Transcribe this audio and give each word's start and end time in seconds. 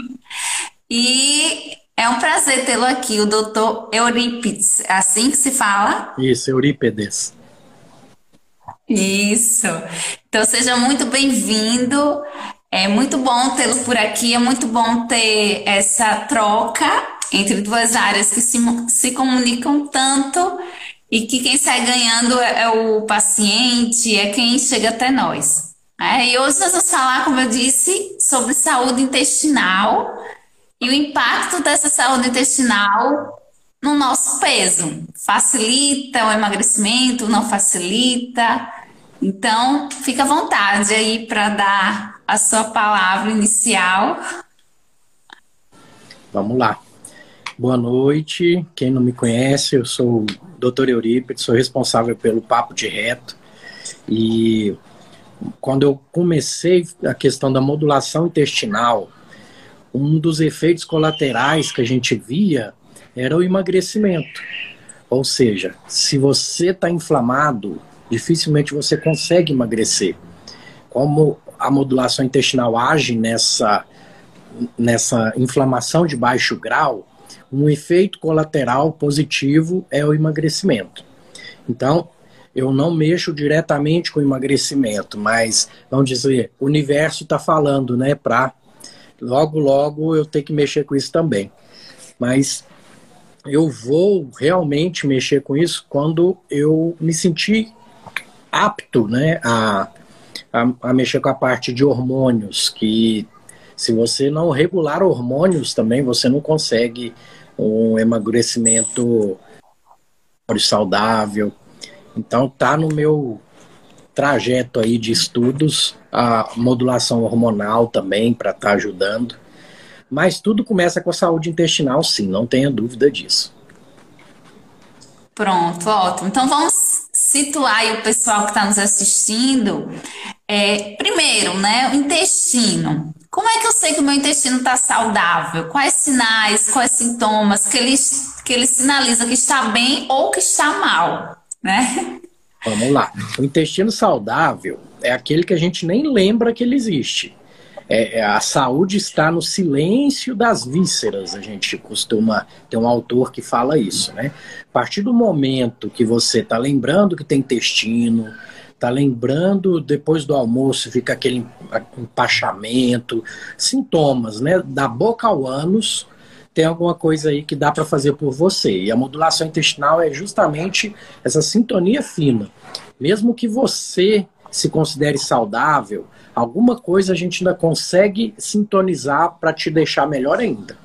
e 0.88 1.76
é 1.98 2.08
um 2.08 2.20
prazer 2.20 2.64
tê-lo 2.64 2.84
aqui, 2.84 3.18
o 3.20 3.26
doutor 3.26 3.90
Eurípides, 3.92 4.78
é 4.80 4.92
assim 4.92 5.32
que 5.32 5.36
se 5.36 5.50
fala? 5.50 6.14
Isso, 6.16 6.48
Eurípedes. 6.48 7.34
Isso. 8.88 9.66
Então 10.28 10.44
seja 10.44 10.76
muito 10.76 11.06
bem-vindo. 11.06 12.22
É 12.70 12.86
muito 12.86 13.18
bom 13.18 13.50
tê-lo 13.56 13.82
por 13.82 13.96
aqui, 13.96 14.32
é 14.32 14.38
muito 14.38 14.68
bom 14.68 15.08
ter 15.08 15.64
essa 15.66 16.20
troca 16.26 16.86
entre 17.32 17.62
duas 17.62 17.96
áreas 17.96 18.30
que 18.30 18.40
se, 18.40 18.58
se 18.88 19.10
comunicam 19.10 19.88
tanto 19.88 20.60
e 21.10 21.26
que 21.26 21.40
quem 21.40 21.56
sai 21.56 21.84
ganhando 21.84 22.38
é, 22.38 22.62
é 22.62 22.68
o 22.68 23.06
paciente, 23.06 24.16
é 24.16 24.30
quem 24.30 24.56
chega 24.56 24.90
até 24.90 25.10
nós. 25.10 25.74
É, 26.00 26.28
e 26.28 26.38
hoje 26.38 26.60
nós 26.60 26.70
vamos 26.70 26.88
falar, 26.88 27.24
como 27.24 27.40
eu 27.40 27.48
disse, 27.48 28.16
sobre 28.20 28.54
saúde 28.54 29.02
intestinal 29.02 30.16
e 30.80 30.88
o 30.88 30.92
impacto 30.92 31.62
dessa 31.62 31.88
saúde 31.88 32.28
intestinal 32.28 33.42
no 33.82 33.94
nosso 33.96 34.38
peso. 34.40 35.04
Facilita 35.14 36.26
o 36.26 36.32
emagrecimento, 36.32 37.28
não 37.28 37.48
facilita? 37.48 38.72
Então, 39.20 39.90
fica 39.90 40.22
à 40.22 40.26
vontade 40.26 40.94
aí 40.94 41.26
para 41.26 41.48
dar 41.48 42.20
a 42.26 42.38
sua 42.38 42.64
palavra 42.64 43.30
inicial. 43.30 44.18
Vamos 46.32 46.56
lá. 46.56 46.78
Boa 47.58 47.76
noite. 47.76 48.64
Quem 48.76 48.90
não 48.90 49.02
me 49.02 49.12
conhece, 49.12 49.74
eu 49.74 49.84
sou 49.84 50.22
o 50.22 50.26
Dr. 50.58 50.90
Eurípides, 50.90 51.42
sou 51.42 51.54
responsável 51.54 52.14
pelo 52.14 52.40
Papo 52.40 52.72
de 52.72 52.86
Reto. 52.86 53.36
E 54.08 54.76
quando 55.60 55.82
eu 55.82 56.00
comecei 56.12 56.86
a 57.04 57.14
questão 57.14 57.52
da 57.52 57.60
modulação 57.60 58.26
intestinal, 58.28 59.10
um 59.92 60.18
dos 60.18 60.40
efeitos 60.40 60.84
colaterais 60.84 61.72
que 61.72 61.80
a 61.80 61.86
gente 61.86 62.14
via 62.14 62.72
era 63.16 63.36
o 63.36 63.42
emagrecimento. 63.42 64.42
Ou 65.10 65.24
seja, 65.24 65.74
se 65.86 66.18
você 66.18 66.68
está 66.68 66.90
inflamado, 66.90 67.80
dificilmente 68.10 68.74
você 68.74 68.96
consegue 68.96 69.52
emagrecer. 69.52 70.14
Como 70.90 71.38
a 71.58 71.70
modulação 71.70 72.24
intestinal 72.24 72.76
age 72.76 73.16
nessa, 73.16 73.84
nessa 74.78 75.32
inflamação 75.36 76.06
de 76.06 76.16
baixo 76.16 76.56
grau, 76.56 77.06
um 77.52 77.68
efeito 77.68 78.18
colateral 78.18 78.92
positivo 78.92 79.84
é 79.90 80.04
o 80.04 80.14
emagrecimento. 80.14 81.04
Então, 81.68 82.08
eu 82.54 82.72
não 82.72 82.94
mexo 82.94 83.32
diretamente 83.32 84.10
com 84.10 84.20
emagrecimento, 84.20 85.18
mas 85.18 85.68
vamos 85.90 86.08
dizer, 86.08 86.50
o 86.58 86.66
universo 86.66 87.22
está 87.22 87.38
falando, 87.38 87.96
né, 87.96 88.14
para 88.14 88.52
logo, 89.20 89.58
logo 89.58 90.16
eu 90.16 90.24
tenho 90.24 90.44
que 90.44 90.52
mexer 90.52 90.84
com 90.84 90.96
isso 90.96 91.12
também. 91.12 91.50
Mas 92.18 92.64
eu 93.46 93.68
vou 93.68 94.28
realmente 94.38 95.06
mexer 95.06 95.42
com 95.42 95.56
isso 95.56 95.86
quando 95.88 96.36
eu 96.50 96.96
me 97.00 97.12
sentir 97.12 97.72
apto 98.50 99.06
né, 99.06 99.40
a, 99.44 99.88
a, 100.52 100.72
a, 100.82 100.92
mexer 100.92 101.20
com 101.20 101.28
a 101.28 101.34
parte 101.34 101.72
de 101.72 101.84
hormônios, 101.84 102.68
que 102.68 103.26
se 103.76 103.92
você 103.92 104.30
não 104.30 104.50
regular 104.50 105.02
hormônios 105.02 105.74
também, 105.74 106.02
você 106.02 106.28
não 106.28 106.40
consegue 106.40 107.14
um 107.56 107.98
emagrecimento 107.98 109.38
saudável. 110.58 111.52
Então 112.16 112.48
tá 112.48 112.76
no 112.76 112.88
meu 112.88 113.40
trajeto 114.18 114.80
aí 114.80 114.98
de 114.98 115.12
estudos, 115.12 115.94
a 116.10 116.50
modulação 116.56 117.22
hormonal 117.22 117.86
também 117.86 118.34
para 118.34 118.50
estar 118.50 118.70
tá 118.70 118.74
ajudando. 118.74 119.36
Mas 120.10 120.40
tudo 120.40 120.64
começa 120.64 121.00
com 121.00 121.10
a 121.10 121.12
saúde 121.12 121.50
intestinal, 121.50 122.02
sim, 122.02 122.26
não 122.26 122.44
tenha 122.44 122.68
dúvida 122.68 123.08
disso. 123.08 123.54
Pronto, 125.36 125.88
ótimo. 125.88 126.26
Então 126.26 126.48
vamos 126.48 126.74
situar 127.12 127.92
o 127.92 128.02
pessoal 128.02 128.42
que 128.42 128.50
está 128.50 128.64
nos 128.64 128.76
assistindo. 128.76 129.88
É, 130.48 130.96
primeiro, 130.96 131.56
né, 131.56 131.88
o 131.92 131.94
intestino. 131.94 133.14
Como 133.30 133.48
é 133.48 133.60
que 133.60 133.68
eu 133.68 133.72
sei 133.72 133.94
que 133.94 134.00
o 134.00 134.02
meu 134.02 134.14
intestino 134.14 134.58
está 134.58 134.76
saudável? 134.76 135.68
Quais 135.68 135.94
sinais, 135.94 136.68
quais 136.72 136.90
sintomas 136.90 137.68
que 137.68 137.78
ele, 137.78 137.94
que 138.44 138.52
ele 138.52 138.66
sinaliza 138.66 139.26
que 139.26 139.34
está 139.34 139.66
bem 139.66 140.06
ou 140.08 140.32
que 140.32 140.40
está 140.40 140.76
mal, 140.80 141.36
né? 141.62 142.18
Vamos 142.64 142.90
lá. 142.90 143.12
O 143.38 143.44
intestino 143.44 143.90
saudável 143.90 144.80
é 145.02 145.12
aquele 145.12 145.44
que 145.44 145.54
a 145.54 145.58
gente 145.58 145.86
nem 145.86 146.12
lembra 146.12 146.52
que 146.52 146.62
ele 146.62 146.74
existe. 146.74 147.34
É, 147.88 148.18
é, 148.18 148.22
a 148.22 148.38
saúde 148.38 148.98
está 148.98 149.32
no 149.32 149.40
silêncio 149.40 150.36
das 150.36 150.66
vísceras, 150.66 151.34
a 151.34 151.40
gente 151.40 151.78
costuma 151.78 152.46
ter 152.68 152.76
um 152.76 152.86
autor 152.86 153.32
que 153.32 153.40
fala 153.40 153.78
isso, 153.78 154.12
né? 154.12 154.30
A 154.68 154.72
partir 154.72 155.00
do 155.00 155.14
momento 155.14 155.88
que 155.88 156.04
você 156.04 156.40
está 156.40 156.58
lembrando 156.58 157.16
que 157.16 157.24
tem 157.24 157.38
intestino, 157.38 158.30
tá 158.78 158.90
lembrando, 158.90 159.80
depois 159.80 160.26
do 160.26 160.34
almoço 160.34 160.90
fica 160.90 161.14
aquele 161.14 161.46
empachamento, 161.96 163.24
sintomas, 163.56 164.38
né? 164.38 164.62
Da 164.62 164.86
boca 164.86 165.26
ao 165.26 165.46
ânus, 165.46 166.06
tem 166.58 166.64
alguma 166.64 166.92
coisa 166.92 167.30
aí 167.30 167.44
que 167.44 167.54
dá 167.54 167.70
para 167.70 167.84
fazer 167.84 168.14
por 168.14 168.32
você. 168.32 168.76
E 168.76 168.90
a 168.90 168.96
modulação 168.96 169.46
intestinal 169.46 170.00
é 170.00 170.12
justamente 170.12 170.92
essa 171.22 171.40
sintonia 171.40 172.02
fina. 172.02 172.50
Mesmo 172.98 173.32
que 173.32 173.46
você 173.46 174.26
se 174.50 174.68
considere 174.68 175.18
saudável, 175.18 176.08
alguma 176.34 176.74
coisa 176.74 177.12
a 177.12 177.16
gente 177.16 177.46
ainda 177.46 177.56
consegue 177.56 178.34
sintonizar 178.36 179.36
para 179.38 179.52
te 179.52 179.70
deixar 179.70 180.08
melhor 180.08 180.40
ainda. 180.40 180.76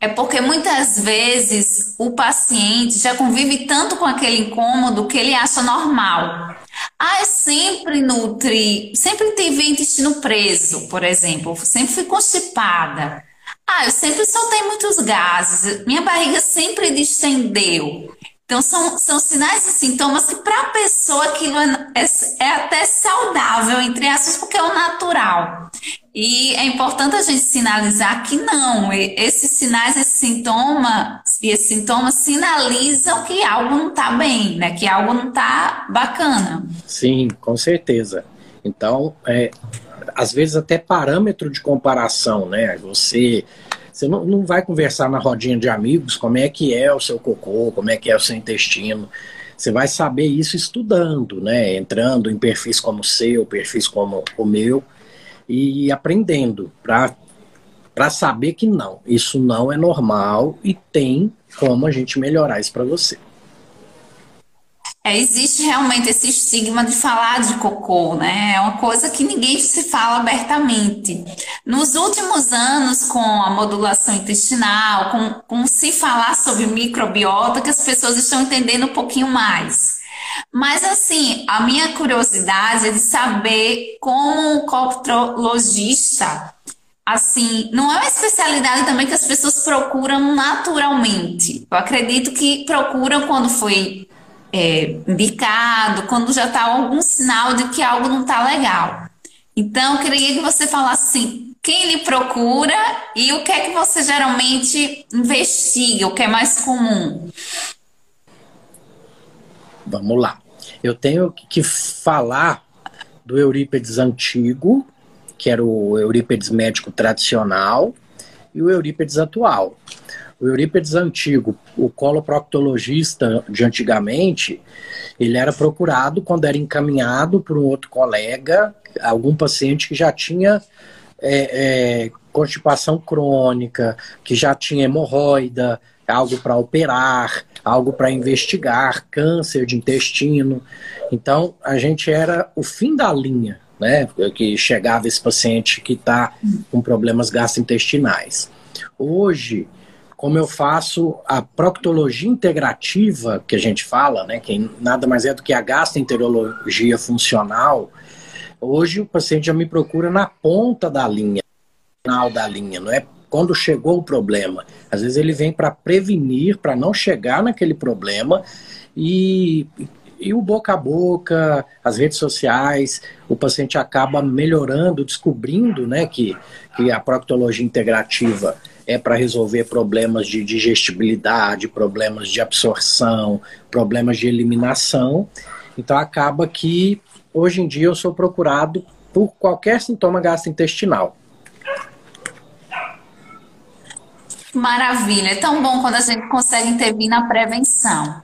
É 0.00 0.08
porque 0.08 0.40
muitas 0.40 0.98
vezes 0.98 1.94
o 1.96 2.10
paciente 2.16 2.98
já 2.98 3.14
convive 3.14 3.64
tanto 3.64 3.94
com 3.94 4.06
aquele 4.06 4.48
incômodo 4.48 5.06
que 5.06 5.16
ele 5.16 5.34
acha 5.34 5.62
normal. 5.62 6.56
Ah, 6.98 7.20
eu 7.20 7.26
sempre 7.26 8.02
nutri, 8.02 8.90
sempre 8.96 9.30
tive 9.36 9.70
intestino 9.70 10.16
preso, 10.16 10.88
por 10.88 11.04
exemplo, 11.04 11.56
sempre 11.56 11.94
fui 11.94 12.04
constipada. 12.04 13.22
Ah, 13.66 13.86
eu 13.86 13.90
sempre 13.90 14.24
soltei 14.26 14.62
muitos 14.62 14.96
gases, 14.98 15.84
minha 15.86 16.02
barriga 16.02 16.40
sempre 16.40 16.90
distendeu. 16.90 18.14
Então, 18.44 18.60
são, 18.60 18.98
são 18.98 19.18
sinais 19.18 19.66
e 19.66 19.70
sintomas 19.70 20.26
que, 20.26 20.36
para 20.36 20.60
a 20.60 20.64
pessoa, 20.66 21.24
aquilo 21.24 21.58
é, 21.58 21.90
é, 21.94 22.04
é, 22.44 22.48
até 22.56 22.84
saudável, 22.84 23.80
entre 23.80 24.06
aspas, 24.06 24.36
porque 24.36 24.58
é 24.58 24.62
o 24.62 24.74
natural. 24.74 25.70
E 26.14 26.54
é 26.54 26.66
importante 26.66 27.16
a 27.16 27.22
gente 27.22 27.40
sinalizar 27.40 28.22
que 28.22 28.36
não, 28.36 28.92
esses 28.92 29.50
sinais, 29.50 29.96
esses 29.96 30.20
sintomas, 30.20 31.40
e 31.42 31.48
esses 31.48 31.68
sintomas 31.68 32.14
sinalizam 32.14 33.24
que 33.24 33.42
algo 33.42 33.76
não 33.76 33.88
está 33.88 34.12
bem, 34.12 34.56
né? 34.56 34.72
Que 34.72 34.86
algo 34.86 35.14
não 35.14 35.30
está 35.30 35.86
bacana. 35.88 36.66
Sim, 36.86 37.28
com 37.40 37.56
certeza. 37.56 38.26
Então, 38.62 39.16
é, 39.26 39.50
às 40.14 40.32
vezes 40.32 40.56
até 40.56 40.78
parâmetro 40.78 41.50
de 41.50 41.60
comparação, 41.60 42.48
né? 42.48 42.76
Você 42.78 43.44
você 43.92 44.08
não, 44.08 44.24
não 44.24 44.44
vai 44.44 44.60
conversar 44.60 45.08
na 45.08 45.18
rodinha 45.20 45.56
de 45.56 45.68
amigos 45.68 46.16
como 46.16 46.36
é 46.36 46.48
que 46.48 46.74
é 46.74 46.92
o 46.92 46.98
seu 46.98 47.16
cocô, 47.16 47.70
como 47.72 47.90
é 47.90 47.96
que 47.96 48.10
é 48.10 48.16
o 48.16 48.20
seu 48.20 48.34
intestino. 48.34 49.08
Você 49.56 49.70
vai 49.70 49.86
saber 49.86 50.26
isso 50.26 50.56
estudando, 50.56 51.40
né? 51.40 51.76
Entrando 51.76 52.28
em 52.28 52.36
perfis 52.36 52.80
como 52.80 53.02
o 53.02 53.04
seu, 53.04 53.46
perfis 53.46 53.86
como 53.86 54.24
o 54.36 54.44
meu, 54.44 54.82
e 55.48 55.92
aprendendo 55.92 56.72
para 56.82 58.10
saber 58.10 58.54
que 58.54 58.66
não, 58.66 58.98
isso 59.06 59.38
não 59.38 59.72
é 59.72 59.76
normal 59.76 60.58
e 60.64 60.74
tem 60.74 61.32
como 61.58 61.86
a 61.86 61.90
gente 61.92 62.18
melhorar 62.18 62.58
isso 62.58 62.72
para 62.72 62.82
você. 62.82 63.16
É, 65.06 65.18
existe 65.18 65.62
realmente 65.62 66.08
esse 66.08 66.30
estigma 66.30 66.82
de 66.82 66.92
falar 66.92 67.42
de 67.42 67.54
cocô, 67.58 68.14
né? 68.14 68.54
É 68.56 68.60
uma 68.60 68.78
coisa 68.78 69.10
que 69.10 69.22
ninguém 69.22 69.60
se 69.60 69.90
fala 69.90 70.20
abertamente. 70.20 71.22
Nos 71.66 71.94
últimos 71.94 72.54
anos, 72.54 73.02
com 73.04 73.20
a 73.20 73.50
modulação 73.50 74.14
intestinal, 74.14 75.10
com, 75.10 75.30
com 75.46 75.66
se 75.66 75.92
falar 75.92 76.34
sobre 76.34 76.66
microbiota, 76.66 77.60
que 77.60 77.68
as 77.68 77.84
pessoas 77.84 78.16
estão 78.16 78.40
entendendo 78.40 78.86
um 78.86 78.94
pouquinho 78.94 79.28
mais. 79.28 79.98
Mas 80.50 80.82
assim, 80.82 81.44
a 81.48 81.60
minha 81.60 81.92
curiosidade 81.92 82.88
é 82.88 82.92
de 82.92 82.98
saber 82.98 83.98
como 84.00 84.54
um 84.54 84.60
coptrologista, 84.60 86.54
assim, 87.04 87.68
não 87.74 87.92
é 87.92 87.96
uma 87.96 88.08
especialidade 88.08 88.86
também 88.86 89.06
que 89.06 89.12
as 89.12 89.26
pessoas 89.26 89.62
procuram 89.64 90.34
naturalmente. 90.34 91.66
Eu 91.70 91.76
acredito 91.76 92.32
que 92.32 92.64
procuram 92.64 93.26
quando 93.26 93.50
foi 93.50 94.08
é, 94.56 95.00
indicado, 95.08 96.04
quando 96.04 96.32
já 96.32 96.46
está 96.46 96.62
algum 96.62 97.02
sinal 97.02 97.54
de 97.54 97.70
que 97.70 97.82
algo 97.82 98.08
não 98.08 98.20
está 98.20 98.44
legal. 98.44 99.08
Então, 99.56 99.96
eu 99.96 100.00
queria 100.00 100.32
que 100.32 100.40
você 100.40 100.68
falasse 100.68 101.18
assim, 101.18 101.56
quem 101.60 101.90
lhe 101.90 101.98
procura 102.04 102.72
e 103.16 103.32
o 103.32 103.42
que 103.42 103.50
é 103.50 103.60
que 103.68 103.72
você 103.72 104.04
geralmente 104.04 105.04
investiga, 105.12 106.06
o 106.06 106.14
que 106.14 106.22
é 106.22 106.28
mais 106.28 106.60
comum? 106.60 107.28
Vamos 109.84 110.22
lá. 110.22 110.40
Eu 110.84 110.94
tenho 110.94 111.32
que 111.32 111.64
falar 111.64 112.64
do 113.24 113.36
Eurípedes 113.36 113.98
antigo, 113.98 114.86
que 115.36 115.50
era 115.50 115.64
o 115.64 115.98
Eurípedes 115.98 116.48
médico 116.48 116.92
tradicional, 116.92 117.92
e 118.54 118.62
o 118.62 118.70
Eurípedes 118.70 119.18
atual. 119.18 119.76
O 120.44 120.48
Eurípides 120.48 120.94
antigo, 120.94 121.56
o 121.74 121.88
coloproctologista 121.88 123.42
de 123.48 123.64
antigamente, 123.64 124.60
ele 125.18 125.38
era 125.38 125.50
procurado 125.54 126.20
quando 126.20 126.44
era 126.44 126.58
encaminhado 126.58 127.40
por 127.40 127.56
um 127.56 127.64
outro 127.64 127.88
colega, 127.88 128.74
algum 129.00 129.34
paciente 129.34 129.88
que 129.88 129.94
já 129.94 130.12
tinha 130.12 130.60
é, 131.18 132.02
é, 132.02 132.10
constipação 132.30 132.98
crônica, 132.98 133.96
que 134.22 134.34
já 134.34 134.54
tinha 134.54 134.84
hemorroida, 134.84 135.80
algo 136.06 136.36
para 136.36 136.56
operar, 136.56 137.46
algo 137.64 137.90
para 137.94 138.10
investigar, 138.10 139.06
câncer 139.10 139.64
de 139.64 139.76
intestino. 139.76 140.62
Então, 141.10 141.54
a 141.64 141.78
gente 141.78 142.12
era 142.12 142.52
o 142.54 142.62
fim 142.62 142.94
da 142.94 143.10
linha, 143.10 143.58
né? 143.80 144.06
Que 144.34 144.58
chegava 144.58 145.08
esse 145.08 145.22
paciente 145.22 145.80
que 145.80 145.94
está 145.94 146.34
com 146.70 146.82
problemas 146.82 147.30
gastrointestinais. 147.30 148.50
Hoje, 148.98 149.66
como 150.16 150.38
eu 150.38 150.46
faço 150.46 151.16
a 151.26 151.42
proctologia 151.42 152.28
integrativa, 152.28 153.42
que 153.46 153.56
a 153.56 153.58
gente 153.58 153.84
fala, 153.84 154.24
né, 154.26 154.40
que 154.40 154.70
nada 154.80 155.06
mais 155.06 155.24
é 155.24 155.34
do 155.34 155.42
que 155.42 155.52
a 155.52 155.60
gastroenterologia 155.60 156.96
funcional, 156.96 157.90
hoje 158.60 159.00
o 159.00 159.06
paciente 159.06 159.46
já 159.46 159.54
me 159.54 159.66
procura 159.66 160.10
na 160.10 160.26
ponta 160.26 160.90
da 160.90 161.06
linha, 161.06 161.42
final 162.04 162.30
da 162.30 162.46
linha, 162.46 162.80
não 162.80 162.92
é 162.92 163.04
quando 163.28 163.54
chegou 163.54 163.98
o 163.98 164.02
problema. 164.02 164.64
Às 164.90 165.02
vezes 165.02 165.16
ele 165.16 165.32
vem 165.32 165.52
para 165.52 165.70
prevenir, 165.70 166.58
para 166.58 166.76
não 166.76 166.94
chegar 166.94 167.42
naquele 167.42 167.74
problema 167.74 168.42
e 168.96 169.66
e 170.24 170.32
o 170.32 170.40
boca 170.40 170.72
a 170.72 170.76
boca, 170.76 171.66
as 171.82 171.98
redes 171.98 172.16
sociais, 172.16 173.02
o 173.28 173.36
paciente 173.36 173.76
acaba 173.76 174.22
melhorando, 174.22 175.04
descobrindo 175.04 175.86
né, 175.86 176.06
que, 176.06 176.34
que 176.76 176.90
a 176.90 176.98
proctologia 176.98 177.66
integrativa 177.66 178.56
é 178.86 178.98
para 178.98 179.16
resolver 179.16 179.64
problemas 179.64 180.26
de 180.26 180.44
digestibilidade, 180.44 181.68
problemas 181.68 182.28
de 182.28 182.40
absorção, 182.40 183.40
problemas 183.70 184.18
de 184.18 184.26
eliminação. 184.26 185.28
Então 185.76 185.96
acaba 185.96 186.46
que 186.46 187.00
hoje 187.32 187.60
em 187.60 187.68
dia 187.68 187.86
eu 187.86 187.94
sou 187.94 188.14
procurado 188.14 188.84
por 189.12 189.34
qualquer 189.38 189.80
sintoma 189.80 190.20
gastrointestinal. 190.20 191.16
Maravilha, 194.52 195.30
é 195.30 195.34
tão 195.34 195.62
bom 195.62 195.80
quando 195.80 195.96
a 195.96 196.00
gente 196.00 196.28
consegue 196.28 196.68
intervir 196.68 197.08
na 197.08 197.26
prevenção. 197.26 198.22